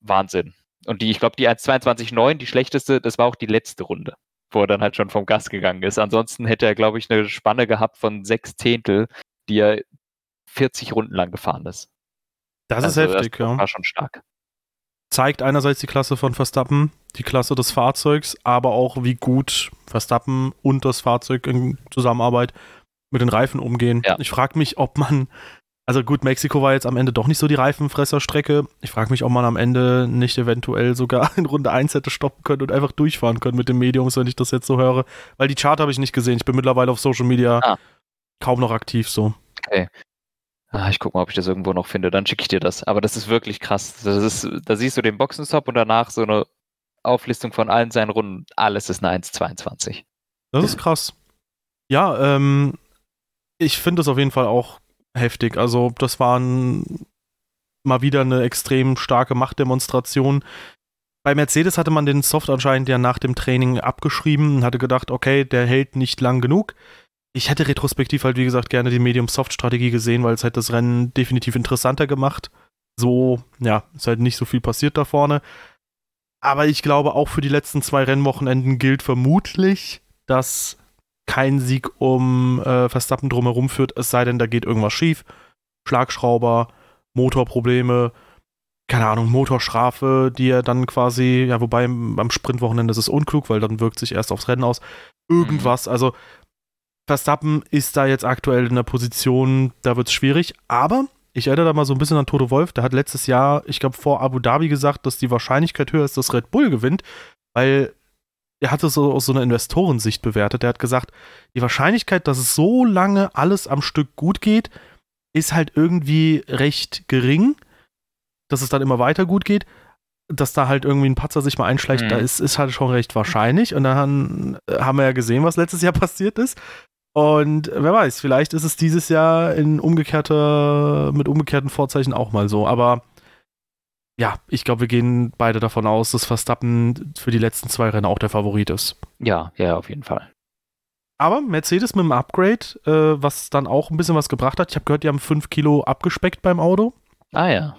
Wahnsinn. 0.00 0.54
Und 0.86 1.02
die, 1.02 1.10
ich 1.10 1.20
glaube, 1.20 1.36
die 1.36 1.48
1,22,9, 1.48 2.34
die 2.34 2.46
schlechteste, 2.46 3.00
das 3.00 3.18
war 3.18 3.26
auch 3.26 3.36
die 3.36 3.46
letzte 3.46 3.84
Runde, 3.84 4.14
wo 4.50 4.62
er 4.62 4.66
dann 4.66 4.82
halt 4.82 4.96
schon 4.96 5.10
vom 5.10 5.26
Gas 5.26 5.50
gegangen 5.50 5.82
ist. 5.82 5.98
Ansonsten 5.98 6.46
hätte 6.46 6.66
er, 6.66 6.74
glaube 6.74 6.98
ich, 6.98 7.10
eine 7.10 7.28
Spanne 7.28 7.66
gehabt 7.66 7.96
von 7.96 8.24
sechs 8.24 8.56
Zehntel, 8.56 9.06
die 9.48 9.58
er 9.58 9.82
40 10.48 10.94
Runden 10.94 11.14
lang 11.14 11.30
gefahren 11.30 11.64
ist. 11.66 11.90
Das 12.68 12.84
also 12.84 13.00
ist 13.00 13.14
heftig, 13.14 13.32
das 13.32 13.38
ja. 13.38 13.58
War 13.58 13.68
schon 13.68 13.84
stark 13.84 14.22
zeigt 15.10 15.42
einerseits 15.42 15.80
die 15.80 15.86
Klasse 15.86 16.16
von 16.16 16.34
Verstappen, 16.34 16.92
die 17.16 17.22
Klasse 17.22 17.54
des 17.54 17.70
Fahrzeugs, 17.70 18.36
aber 18.44 18.70
auch 18.70 19.02
wie 19.02 19.14
gut 19.14 19.70
Verstappen 19.86 20.52
und 20.62 20.84
das 20.84 21.00
Fahrzeug 21.00 21.46
in 21.46 21.78
Zusammenarbeit 21.90 22.52
mit 23.10 23.22
den 23.22 23.28
Reifen 23.28 23.60
umgehen. 23.60 24.02
Ja. 24.04 24.16
Ich 24.18 24.28
frage 24.28 24.58
mich, 24.58 24.76
ob 24.76 24.98
man, 24.98 25.28
also 25.86 26.04
gut, 26.04 26.24
Mexiko 26.24 26.60
war 26.60 26.74
jetzt 26.74 26.84
am 26.84 26.98
Ende 26.98 27.12
doch 27.12 27.26
nicht 27.26 27.38
so 27.38 27.48
die 27.48 27.54
Reifenfresserstrecke. 27.54 28.66
Ich 28.82 28.90
frage 28.90 29.10
mich, 29.10 29.24
ob 29.24 29.32
man 29.32 29.46
am 29.46 29.56
Ende 29.56 30.06
nicht 30.08 30.36
eventuell 30.36 30.94
sogar 30.94 31.30
in 31.36 31.46
Runde 31.46 31.70
1 31.70 31.94
hätte 31.94 32.10
stoppen 32.10 32.42
können 32.44 32.62
und 32.62 32.72
einfach 32.72 32.92
durchfahren 32.92 33.40
können 33.40 33.56
mit 33.56 33.68
den 33.68 33.78
Mediums, 33.78 34.16
wenn 34.16 34.26
ich 34.26 34.36
das 34.36 34.50
jetzt 34.50 34.66
so 34.66 34.78
höre. 34.78 35.06
Weil 35.38 35.48
die 35.48 35.54
Chart 35.54 35.80
habe 35.80 35.90
ich 35.90 35.98
nicht 35.98 36.12
gesehen. 36.12 36.36
Ich 36.36 36.44
bin 36.44 36.54
mittlerweile 36.54 36.92
auf 36.92 37.00
Social 37.00 37.26
Media 37.26 37.60
ah. 37.62 37.78
kaum 38.40 38.60
noch 38.60 38.72
aktiv 38.72 39.08
so. 39.08 39.32
Okay. 39.66 39.88
Ah, 40.70 40.90
ich 40.90 40.98
guck 40.98 41.14
mal, 41.14 41.22
ob 41.22 41.30
ich 41.30 41.34
das 41.34 41.46
irgendwo 41.46 41.72
noch 41.72 41.86
finde, 41.86 42.10
dann 42.10 42.26
schicke 42.26 42.42
ich 42.42 42.48
dir 42.48 42.60
das. 42.60 42.84
Aber 42.84 43.00
das 43.00 43.16
ist 43.16 43.28
wirklich 43.28 43.58
krass. 43.58 44.02
Das 44.02 44.22
ist, 44.22 44.48
da 44.66 44.76
siehst 44.76 44.96
du 44.96 45.02
den 45.02 45.16
Boxenstopp 45.16 45.66
und 45.66 45.74
danach 45.74 46.10
so 46.10 46.22
eine 46.22 46.46
Auflistung 47.02 47.52
von 47.52 47.70
allen 47.70 47.90
seinen 47.90 48.10
Runden. 48.10 48.44
Alles 48.56 48.90
ist 48.90 49.02
eine 49.02 49.18
1,22. 49.18 50.04
Das 50.52 50.64
ist 50.64 50.78
krass. 50.78 51.14
Ja, 51.90 52.36
ähm, 52.36 52.74
ich 53.58 53.78
finde 53.78 54.00
das 54.00 54.08
auf 54.08 54.18
jeden 54.18 54.30
Fall 54.30 54.46
auch 54.46 54.80
heftig. 55.16 55.56
Also, 55.56 55.90
das 55.96 56.20
war 56.20 56.38
ein, 56.38 57.06
mal 57.82 58.02
wieder 58.02 58.20
eine 58.20 58.42
extrem 58.42 58.96
starke 58.96 59.34
Machtdemonstration. 59.34 60.44
Bei 61.24 61.34
Mercedes 61.34 61.78
hatte 61.78 61.90
man 61.90 62.04
den 62.04 62.22
Soft 62.22 62.50
anscheinend 62.50 62.90
ja 62.90 62.98
nach 62.98 63.18
dem 63.18 63.34
Training 63.34 63.80
abgeschrieben 63.80 64.56
und 64.56 64.64
hatte 64.64 64.78
gedacht, 64.78 65.10
okay, 65.10 65.44
der 65.44 65.66
hält 65.66 65.96
nicht 65.96 66.20
lang 66.20 66.42
genug 66.42 66.74
ich 67.32 67.50
hätte 67.50 67.68
retrospektiv 67.68 68.24
halt, 68.24 68.36
wie 68.36 68.44
gesagt, 68.44 68.70
gerne 68.70 68.90
die 68.90 68.98
Medium-Soft-Strategie 68.98 69.90
gesehen, 69.90 70.24
weil 70.24 70.34
es 70.34 70.44
halt 70.44 70.56
das 70.56 70.72
Rennen 70.72 71.12
definitiv 71.14 71.56
interessanter 71.56 72.06
gemacht. 72.06 72.50
So, 72.98 73.42
ja, 73.60 73.84
ist 73.94 74.06
halt 74.06 74.20
nicht 74.20 74.36
so 74.36 74.44
viel 74.44 74.60
passiert 74.60 74.96
da 74.96 75.04
vorne. 75.04 75.40
Aber 76.40 76.66
ich 76.66 76.82
glaube, 76.82 77.14
auch 77.14 77.28
für 77.28 77.40
die 77.40 77.48
letzten 77.48 77.82
zwei 77.82 78.04
Rennwochenenden 78.04 78.78
gilt 78.78 79.02
vermutlich, 79.02 80.02
dass 80.26 80.78
kein 81.26 81.60
Sieg 81.60 81.88
um 82.00 82.60
äh, 82.62 82.88
Verstappen 82.88 83.28
drumherum 83.28 83.68
führt, 83.68 83.96
es 83.96 84.10
sei 84.10 84.24
denn, 84.24 84.38
da 84.38 84.46
geht 84.46 84.64
irgendwas 84.64 84.92
schief. 84.92 85.24
Schlagschrauber, 85.86 86.68
Motorprobleme, 87.14 88.12
keine 88.88 89.06
Ahnung, 89.06 89.30
Motorstrafe, 89.30 90.32
die 90.36 90.48
er 90.48 90.62
dann 90.62 90.86
quasi, 90.86 91.44
ja, 91.48 91.60
wobei 91.60 91.86
beim 91.86 92.30
Sprintwochenende 92.30 92.90
ist 92.92 92.98
es 92.98 93.08
unklug, 93.08 93.50
weil 93.50 93.60
dann 93.60 93.80
wirkt 93.80 93.98
sich 93.98 94.12
erst 94.12 94.32
aufs 94.32 94.48
Rennen 94.48 94.64
aus. 94.64 94.80
Irgendwas, 95.30 95.86
mhm. 95.86 95.92
also 95.92 96.14
Verstappen 97.08 97.64
ist 97.70 97.96
da 97.96 98.06
jetzt 98.06 98.24
aktuell 98.24 98.66
in 98.66 98.76
der 98.76 98.84
Position, 98.84 99.72
da 99.82 99.96
wird 99.96 100.06
es 100.06 100.12
schwierig. 100.12 100.54
Aber 100.68 101.06
ich 101.32 101.46
erinnere 101.46 101.66
da 101.66 101.72
mal 101.72 101.84
so 101.84 101.94
ein 101.94 101.98
bisschen 101.98 102.16
an 102.16 102.26
Toto 102.26 102.50
Wolf. 102.50 102.72
Der 102.72 102.84
hat 102.84 102.92
letztes 102.92 103.26
Jahr, 103.26 103.62
ich 103.66 103.80
glaube, 103.80 103.96
vor 103.96 104.20
Abu 104.20 104.38
Dhabi 104.38 104.68
gesagt, 104.68 105.06
dass 105.06 105.18
die 105.18 105.30
Wahrscheinlichkeit 105.30 105.92
höher 105.92 106.04
ist, 106.04 106.16
dass 106.16 106.32
Red 106.32 106.50
Bull 106.50 106.70
gewinnt, 106.70 107.02
weil 107.54 107.92
er 108.60 108.70
hat 108.70 108.82
es 108.82 108.94
so 108.94 109.12
aus 109.12 109.26
so 109.26 109.32
einer 109.32 109.42
Investorensicht 109.42 110.22
bewertet. 110.22 110.64
Er 110.64 110.70
hat 110.70 110.78
gesagt, 110.78 111.12
die 111.54 111.62
Wahrscheinlichkeit, 111.62 112.26
dass 112.26 112.38
es 112.38 112.54
so 112.54 112.84
lange 112.84 113.34
alles 113.34 113.68
am 113.68 113.82
Stück 113.82 114.16
gut 114.16 114.40
geht, 114.40 114.70
ist 115.32 115.52
halt 115.52 115.72
irgendwie 115.74 116.44
recht 116.48 117.04
gering, 117.08 117.56
dass 118.48 118.62
es 118.62 118.68
dann 118.68 118.82
immer 118.82 118.98
weiter 118.98 119.26
gut 119.26 119.44
geht. 119.44 119.66
Dass 120.30 120.52
da 120.52 120.68
halt 120.68 120.84
irgendwie 120.84 121.08
ein 121.08 121.14
Patzer 121.14 121.40
sich 121.40 121.56
mal 121.56 121.66
einschleicht, 121.66 122.04
mhm. 122.04 122.08
da 122.10 122.18
ist, 122.18 122.40
ist 122.40 122.58
halt 122.58 122.72
schon 122.72 122.90
recht 122.90 123.14
wahrscheinlich. 123.14 123.74
Und 123.74 123.84
dann 123.84 124.58
haben 124.70 124.98
wir 124.98 125.04
ja 125.04 125.12
gesehen, 125.12 125.44
was 125.44 125.56
letztes 125.56 125.80
Jahr 125.80 125.92
passiert 125.94 126.38
ist. 126.38 126.60
Und 127.18 127.68
wer 127.74 127.92
weiß, 127.92 128.20
vielleicht 128.20 128.54
ist 128.54 128.62
es 128.62 128.76
dieses 128.76 129.08
Jahr 129.08 129.56
in 129.56 129.80
umgekehrter, 129.80 131.10
mit 131.12 131.26
umgekehrten 131.26 131.68
Vorzeichen 131.68 132.14
auch 132.14 132.30
mal 132.30 132.48
so. 132.48 132.64
Aber 132.64 133.02
ja, 134.20 134.36
ich 134.46 134.62
glaube, 134.62 134.82
wir 134.82 134.86
gehen 134.86 135.32
beide 135.36 135.58
davon 135.58 135.84
aus, 135.88 136.12
dass 136.12 136.24
Verstappen 136.24 137.12
für 137.18 137.32
die 137.32 137.38
letzten 137.38 137.68
zwei 137.68 137.88
Rennen 137.88 138.06
auch 138.06 138.20
der 138.20 138.28
Favorit 138.28 138.70
ist. 138.70 139.00
Ja, 139.18 139.52
ja, 139.56 139.76
auf 139.76 139.88
jeden 139.88 140.04
Fall. 140.04 140.30
Aber 141.20 141.40
Mercedes 141.40 141.96
mit 141.96 142.04
dem 142.04 142.12
Upgrade, 142.12 142.78
äh, 142.86 143.20
was 143.20 143.50
dann 143.50 143.66
auch 143.66 143.90
ein 143.90 143.96
bisschen 143.96 144.14
was 144.14 144.28
gebracht 144.28 144.60
hat. 144.60 144.70
Ich 144.70 144.76
habe 144.76 144.84
gehört, 144.84 145.02
die 145.02 145.08
haben 145.08 145.18
5 145.18 145.50
Kilo 145.50 145.82
abgespeckt 145.82 146.40
beim 146.42 146.60
Auto. 146.60 146.92
Ah 147.32 147.48
ja. 147.48 147.76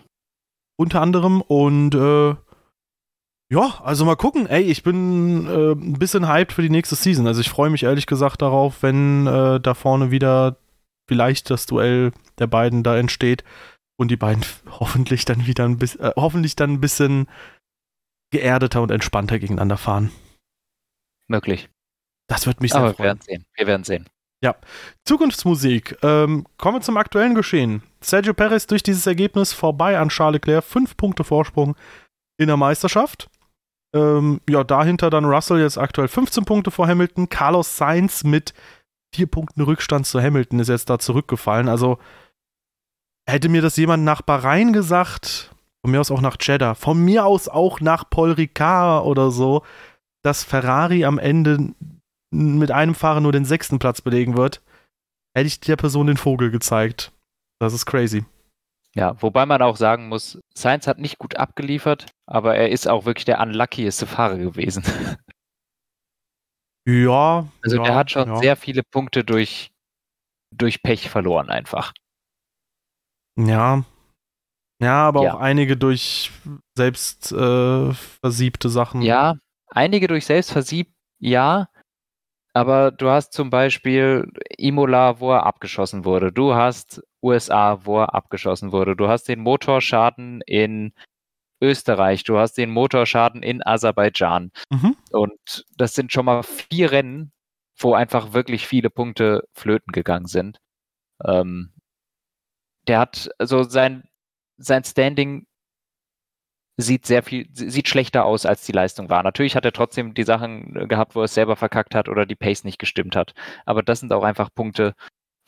Unter 0.75 0.99
anderem 0.99 1.39
und 1.39 1.95
äh, 1.95 2.35
ja, 3.51 3.79
also 3.83 4.05
mal 4.05 4.15
gucken. 4.15 4.47
Ey, 4.47 4.63
ich 4.63 4.83
bin 4.83 5.47
äh, 5.47 5.71
ein 5.71 5.97
bisschen 5.97 6.27
hyped 6.27 6.53
für 6.53 6.61
die 6.61 6.69
nächste 6.69 6.95
Season. 6.95 7.25
Also 7.25 7.41
ich 7.41 7.49
freue 7.49 7.71
mich 7.71 7.83
ehrlich 7.83 8.05
gesagt 8.05 8.41
darauf, 8.41 8.83
wenn 8.83 9.25
äh, 9.25 9.59
da 9.59 9.73
vorne 9.73 10.11
wieder 10.11 10.57
vielleicht 11.07 11.49
das 11.49 11.65
Duell 11.65 12.11
der 12.37 12.45
beiden 12.45 12.83
da 12.83 12.95
entsteht 12.95 13.43
und 13.97 14.11
die 14.11 14.17
beiden 14.17 14.45
hoffentlich 14.69 15.25
dann 15.25 15.47
wieder 15.47 15.65
ein 15.65 15.79
bisschen, 15.79 16.01
äh, 16.01 16.11
hoffentlich 16.15 16.55
dann 16.55 16.73
ein 16.73 16.81
bisschen 16.81 17.27
geerdeter 18.31 18.83
und 18.83 18.91
entspannter 18.91 19.39
gegeneinander 19.39 19.77
fahren. 19.77 20.11
Möglich. 21.27 21.69
Das 22.27 22.45
wird 22.45 22.61
mich 22.61 22.71
sehr 22.71 22.81
Aber 22.81 22.93
freuen. 22.93 22.97
Wir 22.97 23.05
werden 23.05 23.21
sehen. 23.21 23.45
Wir 23.55 23.67
werden 23.67 23.83
sehen. 23.83 24.05
Ja. 24.43 24.55
Zukunftsmusik. 25.05 25.97
Ähm, 26.03 26.45
kommen 26.57 26.77
wir 26.77 26.81
zum 26.81 26.97
aktuellen 26.97 27.33
Geschehen. 27.33 27.81
Sergio 28.01 28.35
Perez 28.35 28.67
durch 28.67 28.83
dieses 28.83 29.07
Ergebnis 29.07 29.53
vorbei 29.53 29.97
an 29.97 30.09
Charles 30.09 30.35
Leclerc. 30.35 30.63
Fünf 30.63 30.95
Punkte 30.95 31.23
Vorsprung 31.23 31.75
in 32.37 32.47
der 32.47 32.57
Meisterschaft. 32.57 33.29
Ähm, 33.95 34.41
ja, 34.49 34.63
dahinter 34.63 35.09
dann 35.09 35.25
Russell 35.25 35.59
jetzt 35.59 35.77
aktuell 35.77 36.07
15 36.07 36.45
Punkte 36.45 36.71
vor 36.71 36.87
Hamilton. 36.87 37.29
Carlos 37.29 37.77
Sainz 37.77 38.23
mit 38.23 38.53
vier 39.13 39.27
Punkten 39.27 39.61
Rückstand 39.61 40.05
zu 40.05 40.21
Hamilton 40.21 40.59
ist 40.59 40.69
jetzt 40.69 40.89
da 40.89 40.99
zurückgefallen. 40.99 41.67
Also 41.67 41.97
hätte 43.27 43.49
mir 43.49 43.61
das 43.61 43.77
jemand 43.77 44.03
nach 44.03 44.21
Bahrain 44.21 44.73
gesagt, 44.73 45.53
von 45.81 45.91
mir 45.91 46.01
aus 46.01 46.11
auch 46.11 46.21
nach 46.21 46.37
Jeddah, 46.39 46.75
von 46.75 47.03
mir 47.03 47.25
aus 47.25 47.47
auch 47.47 47.79
nach 47.79 48.09
Paul 48.09 48.31
Ricard 48.31 49.05
oder 49.05 49.31
so, 49.31 49.63
dass 50.23 50.43
Ferrari 50.43 51.05
am 51.05 51.17
Ende 51.17 51.73
mit 52.31 52.71
einem 52.71 52.95
Fahrer 52.95 53.21
nur 53.21 53.31
den 53.31 53.45
sechsten 53.45 53.79
Platz 53.79 54.01
belegen 54.01 54.37
wird, 54.37 54.61
hätte 55.35 55.47
ich 55.47 55.59
der 55.59 55.77
Person 55.77 56.07
den 56.07 56.17
Vogel 56.17 56.51
gezeigt. 56.51 57.11
Das 57.59 57.73
ist 57.73 57.85
crazy. 57.85 58.25
Ja, 58.95 59.21
wobei 59.21 59.45
man 59.45 59.61
auch 59.61 59.77
sagen 59.77 60.09
muss, 60.09 60.39
Sainz 60.53 60.87
hat 60.87 60.97
nicht 60.97 61.19
gut 61.19 61.35
abgeliefert, 61.35 62.07
aber 62.25 62.55
er 62.55 62.69
ist 62.69 62.87
auch 62.87 63.05
wirklich 63.05 63.25
der 63.25 63.39
unluckieste 63.39 64.07
Fahrer 64.07 64.37
gewesen. 64.37 64.83
Ja. 66.87 67.47
Also 67.61 67.77
ja, 67.77 67.83
der 67.83 67.95
hat 67.95 68.09
schon 68.09 68.29
ja. 68.29 68.37
sehr 68.37 68.55
viele 68.55 68.81
Punkte 68.83 69.23
durch, 69.23 69.71
durch 70.55 70.81
Pech 70.81 71.09
verloren 71.09 71.49
einfach. 71.49 71.93
Ja. 73.37 73.83
Ja, 74.81 75.07
aber 75.07 75.23
ja. 75.23 75.33
auch 75.33 75.39
einige 75.39 75.77
durch 75.77 76.31
selbst 76.75 77.31
äh, 77.31 77.93
versiebte 77.93 78.69
Sachen. 78.69 79.01
Ja, 79.01 79.35
einige 79.67 80.07
durch 80.07 80.25
selbst 80.25 80.51
versiebt, 80.51 80.93
ja. 81.19 81.67
Aber 82.53 82.91
du 82.91 83.09
hast 83.09 83.33
zum 83.33 83.49
Beispiel 83.49 84.31
Imola, 84.57 85.19
wo 85.19 85.31
er 85.31 85.45
abgeschossen 85.45 86.05
wurde. 86.05 86.31
Du 86.31 86.55
hast 86.55 87.03
USA, 87.21 87.85
wo 87.85 87.99
er 87.99 88.13
abgeschossen 88.15 88.71
wurde. 88.71 88.95
Du 88.95 89.07
hast 89.07 89.25
den 89.25 89.39
Motorschaden 89.39 90.41
in 90.41 90.93
Österreich, 91.61 92.23
du 92.23 92.37
hast 92.37 92.53
den 92.53 92.71
Motorschaden 92.71 93.43
in 93.43 93.65
Aserbaidschan. 93.65 94.51
Mhm. 94.69 94.95
Und 95.11 95.65
das 95.75 95.93
sind 95.93 96.11
schon 96.11 96.25
mal 96.25 96.43
vier 96.43 96.91
Rennen, 96.91 97.31
wo 97.77 97.93
einfach 97.93 98.33
wirklich 98.33 98.67
viele 98.67 98.89
Punkte 98.89 99.43
flöten 99.53 99.91
gegangen 99.91 100.27
sind. 100.27 100.59
Ähm, 101.25 101.73
der 102.87 102.99
hat, 102.99 103.29
also 103.37 103.63
sein, 103.63 104.07
sein 104.57 104.83
Standing 104.83 105.45
sieht 106.77 107.05
sehr 107.05 107.23
viel, 107.23 107.47
sieht 107.53 107.89
schlechter 107.89 108.23
aus, 108.23 108.45
als 108.45 108.65
die 108.65 108.71
Leistung 108.71 109.09
war. 109.09 109.21
Natürlich 109.21 109.55
hat 109.55 109.65
er 109.65 109.73
trotzdem 109.73 110.13
die 110.13 110.23
Sachen 110.23 110.87
gehabt, 110.87 111.13
wo 111.13 111.19
er 111.21 111.25
es 111.25 111.33
selber 111.33 111.57
verkackt 111.57 111.93
hat 111.93 112.07
oder 112.07 112.25
die 112.25 112.35
Pace 112.35 112.63
nicht 112.63 112.79
gestimmt 112.79 113.17
hat. 113.17 113.33
Aber 113.65 113.83
das 113.83 113.99
sind 113.99 114.13
auch 114.13 114.23
einfach 114.23 114.49
Punkte, 114.53 114.95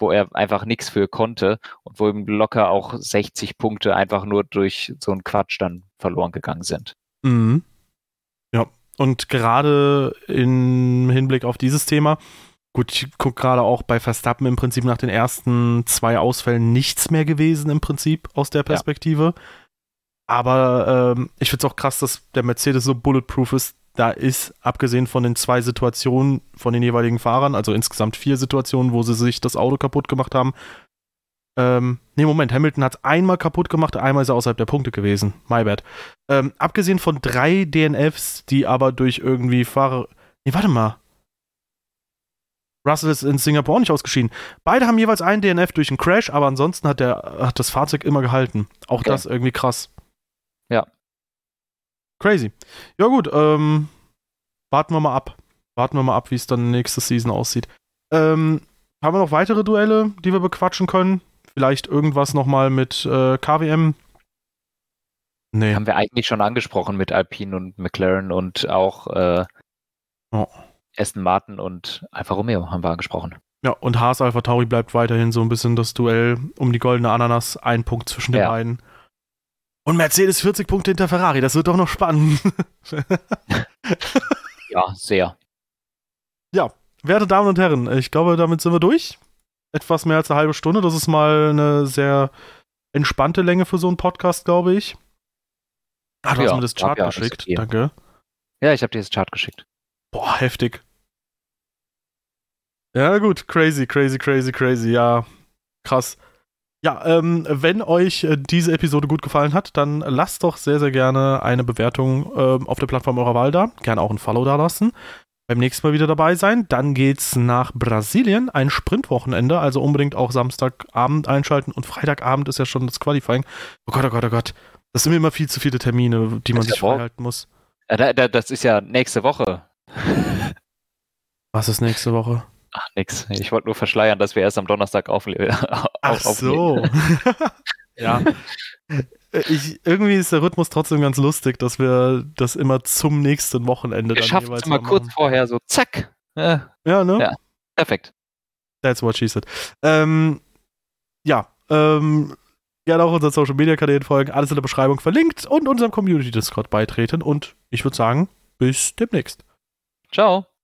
wo 0.02 0.12
er 0.12 0.36
einfach 0.36 0.66
nichts 0.66 0.90
für 0.90 1.08
konnte 1.08 1.60
und 1.84 2.00
wo 2.00 2.10
ihm 2.10 2.26
locker 2.28 2.70
auch 2.70 2.96
60 2.98 3.58
Punkte 3.58 3.96
einfach 3.96 4.26
nur 4.26 4.44
durch 4.44 4.94
so 5.00 5.12
einen 5.12 5.24
Quatsch 5.24 5.58
dann 5.60 5.84
verloren 6.00 6.32
gegangen 6.32 6.64
sind. 6.64 6.96
Mhm. 7.24 7.64
Ja, 8.54 8.68
und 8.98 9.30
gerade 9.30 10.16
im 10.28 11.10
Hinblick 11.10 11.46
auf 11.46 11.58
dieses 11.58 11.86
Thema, 11.86 12.18
gut, 12.74 12.92
ich 12.92 13.18
gucke 13.18 13.42
gerade 13.42 13.62
auch 13.62 13.84
bei 13.84 14.00
Verstappen 14.00 14.48
im 14.48 14.56
Prinzip 14.56 14.84
nach 14.84 14.98
den 14.98 15.10
ersten 15.10 15.86
zwei 15.86 16.18
Ausfällen 16.18 16.74
nichts 16.74 17.12
mehr 17.12 17.26
gewesen 17.26 17.70
im 17.70 17.82
Prinzip 17.82 18.30
aus 18.34 18.50
der 18.50 18.64
Perspektive. 18.64 19.34
Ja. 19.36 19.44
Aber 20.28 21.16
ähm, 21.18 21.30
ich 21.40 21.50
finde 21.50 21.66
es 21.66 21.72
auch 21.72 21.76
krass, 21.76 22.00
dass 22.00 22.30
der 22.32 22.44
Mercedes 22.44 22.86
so 22.86 22.96
bulletproof 22.96 23.54
ist. 23.54 23.76
Da 23.96 24.12
ist, 24.12 24.54
abgesehen 24.62 25.06
von 25.06 25.24
den 25.24 25.36
zwei 25.36 25.62
Situationen 25.62 26.42
von 26.56 26.74
den 26.74 26.84
jeweiligen 26.84 27.20
Fahrern, 27.20 27.56
also 27.56 27.74
insgesamt 27.74 28.16
vier 28.16 28.38
Situationen, 28.38 28.94
wo 28.94 29.04
sie 29.04 29.14
sich 29.14 29.42
das 29.42 29.56
Auto 29.56 29.78
kaputt 29.78 30.08
gemacht 30.08 30.34
haben. 30.34 30.54
Ähm, 31.60 32.00
nee, 32.16 32.26
Moment, 32.26 32.54
Hamilton 32.54 32.84
hat 32.84 32.96
es 32.96 33.04
einmal 33.04 33.38
kaputt 33.38 33.70
gemacht, 33.70 33.98
einmal 33.98 34.24
ist 34.24 34.30
er 34.30 34.36
außerhalb 34.36 34.58
der 34.58 34.66
Punkte 34.66 34.92
gewesen. 34.92 35.34
My 35.50 35.66
bad. 35.66 35.84
Ähm, 36.30 36.54
abgesehen 36.58 37.00
von 37.00 37.20
drei 37.22 37.66
DNFs, 37.66 38.46
die 38.46 38.66
aber 38.66 38.94
durch 38.94 39.20
irgendwie 39.20 39.66
Fahrer. 39.66 40.08
Nee, 40.46 40.54
warte 40.54 40.70
mal. 40.70 40.98
Russell 42.88 43.12
ist 43.12 43.24
in 43.24 43.38
Singapur 43.38 43.76
auch 43.76 43.80
nicht 43.80 43.92
ausgeschieden. 43.92 44.32
Beide 44.64 44.88
haben 44.88 44.98
jeweils 44.98 45.22
einen 45.22 45.42
DNF 45.42 45.72
durch 45.74 45.90
einen 45.90 45.98
Crash, 45.98 46.30
aber 46.30 46.48
ansonsten 46.48 46.88
hat, 46.88 47.00
der, 47.00 47.38
hat 47.40 47.60
das 47.60 47.70
Fahrzeug 47.70 48.04
immer 48.04 48.22
gehalten. 48.22 48.68
Auch 48.88 49.02
okay. 49.02 49.10
das 49.10 49.26
irgendwie 49.26 49.52
krass. 49.52 49.90
Ja. 50.72 50.88
Crazy. 52.22 52.52
Ja, 53.00 53.08
gut, 53.08 53.30
ähm, 53.34 53.90
warten 54.70 54.94
wir 54.94 55.00
mal 55.00 55.16
ab. 55.16 55.36
Warten 55.76 55.98
wir 55.98 56.04
mal 56.04 56.16
ab, 56.16 56.30
wie 56.30 56.36
es 56.36 56.46
dann 56.46 56.70
nächste 56.70 57.02
Season 57.02 57.32
aussieht. 57.32 57.68
Ähm, 58.14 58.62
haben 59.04 59.16
wir 59.16 59.20
noch 59.20 59.32
weitere 59.32 59.64
Duelle, 59.64 60.12
die 60.24 60.32
wir 60.32 60.40
bequatschen 60.40 60.86
können? 60.86 61.22
Vielleicht 61.54 61.88
irgendwas 61.88 62.34
nochmal 62.36 62.70
mit 62.70 63.06
äh, 63.06 63.38
KWM? 63.40 63.96
Nee. 65.54 65.74
Haben 65.74 65.88
wir 65.88 65.96
eigentlich 65.96 66.28
schon 66.28 66.42
angesprochen 66.42 66.96
mit 66.96 67.12
Alpine 67.12 67.56
und 67.58 67.80
McLaren 67.80 68.32
und 68.32 68.70
auch 68.70 69.08
äh, 69.08 69.46
oh. 70.32 70.48
Aston 70.98 71.24
Martin 71.24 71.60
und 71.60 72.06
Alfa 72.12 72.36
Romeo 72.36 72.70
haben 72.70 72.84
wir 72.84 72.92
angesprochen. 72.92 73.36
Ja, 73.66 73.72
und 73.72 74.00
Haas 74.00 74.22
Alpha 74.22 74.42
Tauri 74.42 74.66
bleibt 74.66 74.94
weiterhin 74.94 75.32
so 75.32 75.42
ein 75.42 75.50
bisschen 75.50 75.76
das 75.76 75.94
Duell 75.94 76.38
um 76.58 76.72
die 76.72 76.80
goldene 76.80 77.12
Ananas, 77.12 77.58
ein 77.58 77.84
Punkt 77.84 78.10
zwischen 78.10 78.32
den 78.32 78.42
ja. 78.42 78.50
beiden. 78.50 78.82
Und 79.92 79.98
Mercedes 79.98 80.40
40 80.40 80.68
Punkte 80.70 80.92
hinter 80.92 81.10
Ferrari, 81.10 81.42
das 81.42 81.54
wird 81.54 81.68
doch 81.68 81.76
noch 81.76 81.90
spannend. 81.90 82.42
ja, 84.70 84.96
sehr. 84.96 85.38
Ja, 86.56 86.74
werte 87.04 87.28
Damen 87.28 87.50
und 87.50 87.60
Herren, 87.60 87.92
ich 87.98 88.10
glaube, 88.10 88.38
damit 88.38 88.62
sind 88.62 88.72
wir 88.72 88.80
durch. 88.80 89.20
Etwas 89.74 90.06
mehr 90.06 90.16
als 90.16 90.32
eine 90.32 90.40
halbe 90.40 90.54
Stunde. 90.54 90.80
Das 90.80 90.94
ist 90.94 91.10
mal 91.10 91.50
eine 91.50 91.88
sehr 91.88 92.32
entspannte 92.94 93.42
Länge 93.42 93.66
für 93.66 93.78
so 93.80 93.90
einen 93.90 93.98
Podcast, 93.98 94.46
glaube 94.46 94.76
ich. 94.76 94.96
Ah, 96.22 96.36
du 96.36 96.44
ja, 96.44 96.48
hast 96.48 96.56
mir 96.56 96.62
das 96.62 96.76
Chart 96.76 96.98
ja, 96.98 97.08
geschickt. 97.08 97.46
Das 97.46 97.56
Danke. 97.56 97.92
Ja, 98.64 98.72
ich 98.72 98.84
habe 98.84 98.92
dir 98.92 99.00
das 99.00 99.10
Chart 99.10 99.30
geschickt. 99.30 99.66
Boah, 100.14 100.40
heftig. 100.40 100.86
Ja, 102.96 103.18
gut. 103.18 103.46
Crazy, 103.50 103.86
crazy, 103.86 104.18
crazy, 104.18 104.54
crazy. 104.54 104.92
Ja, 104.92 105.26
krass. 105.84 106.18
Ja, 106.84 107.06
ähm, 107.06 107.46
wenn 107.48 107.84
euch 107.84 108.24
äh, 108.24 108.38
diese 108.38 108.74
Episode 108.74 109.08
gut 109.08 109.22
gefallen 109.22 109.54
hat, 109.54 109.78
dann 109.78 110.00
lasst 110.00 110.44
doch 110.44 110.58
sehr, 110.58 110.80
sehr 110.80 110.90
gerne 110.90 111.44
eine 111.44 111.64
Bewertung 111.64 112.32
ähm, 112.36 112.68
auf 112.68 112.80
der 112.80 112.88
Plattform 112.88 113.20
eurer 113.20 113.36
Wahl 113.36 113.52
da. 113.52 113.72
Gerne 113.84 114.02
auch 114.02 114.10
ein 114.10 114.18
Follow 114.18 114.44
da 114.46 114.56
lassen. 114.56 114.92
Beim 115.48 115.60
nächsten 115.60 115.86
Mal 115.86 115.94
wieder 115.94 116.08
dabei 116.08 116.34
sein. 116.34 116.66
Dann 116.70 116.96
geht's 116.96 117.36
nach 117.36 117.72
Brasilien, 117.74 118.50
ein 118.50 118.72
Sprintwochenende, 118.72 119.60
also 119.60 119.82
unbedingt 119.82 120.16
auch 120.16 120.32
Samstagabend 120.32 121.28
einschalten 121.28 121.72
und 121.72 121.86
Freitagabend 121.86 122.50
ist 122.50 122.58
ja 122.58 122.66
schon 122.66 122.88
das 122.88 123.00
Qualifying. 123.00 123.46
Oh 123.86 123.92
Gott, 123.92 124.06
oh 124.06 124.10
Gott, 124.10 124.24
oh 124.24 124.30
Gott. 124.30 124.54
Das 124.94 125.04
sind 125.04 125.14
immer 125.14 125.32
viel 125.32 125.50
zu 125.50 125.60
viele 125.60 125.78
Termine, 125.78 126.42
die 126.48 126.54
man 126.54 126.64
sich 126.64 126.80
freihalten 126.80 127.24
muss. 127.24 127.48
Ja, 127.90 128.14
das 128.14 128.50
ist 128.50 128.64
ja 128.64 128.82
nächste 128.82 129.24
Woche. 129.24 129.62
Was 131.52 131.70
ist 131.70 131.82
nächste 131.82 132.14
Woche? 132.14 132.44
Ach, 132.74 132.88
nix. 132.96 133.28
Ich 133.30 133.52
wollte 133.52 133.68
nur 133.68 133.76
verschleiern, 133.76 134.20
dass 134.20 134.36
wir 134.36 134.44
erst 134.44 134.58
am 134.58 134.68
Donnerstag 134.68 135.10
aufleben. 135.10 135.56
Ach 136.02 136.20
so. 136.20 136.84
ja. 137.96 138.22
Ich, 139.32 139.80
irgendwie 139.86 140.16
ist 140.16 140.32
der 140.32 140.42
Rhythmus 140.42 140.70
trotzdem 140.70 141.02
ganz 141.02 141.18
lustig, 141.18 141.58
dass 141.60 141.80
wir 141.80 142.26
das 142.36 142.56
immer 142.56 142.84
zum 142.84 143.22
nächsten 143.22 143.68
Wochenende 143.68 144.16
wir 144.16 144.22
dann 144.22 144.44
jeweils 144.44 144.66
immer 144.66 144.80
kurz 144.80 145.12
vorher 145.14 145.48
so 145.48 145.58
zack. 145.68 146.14
Ja, 146.36 146.74
ja 146.86 147.04
ne? 147.04 147.20
Ja, 147.20 147.34
perfekt. 147.76 148.14
That's 148.82 149.02
what 149.04 149.18
she 149.18 149.28
said. 149.28 149.46
Ähm, 149.84 150.42
ja, 151.26 151.48
ähm, 151.70 152.36
gerne 152.86 153.04
auch 153.04 153.14
unseren 153.14 153.32
Social 153.32 153.56
Media 153.56 153.76
Kanälen 153.76 154.04
folgen, 154.04 154.32
alles 154.32 154.52
in 154.52 154.56
der 154.56 154.62
Beschreibung 154.62 155.00
verlinkt 155.00 155.46
und 155.46 155.68
unserem 155.68 155.92
Community 155.92 156.32
Discord 156.32 156.70
beitreten 156.70 157.22
und 157.22 157.56
ich 157.70 157.84
würde 157.84 157.96
sagen, 157.96 158.30
bis 158.58 158.96
demnächst. 158.96 159.46
Ciao. 160.12 160.51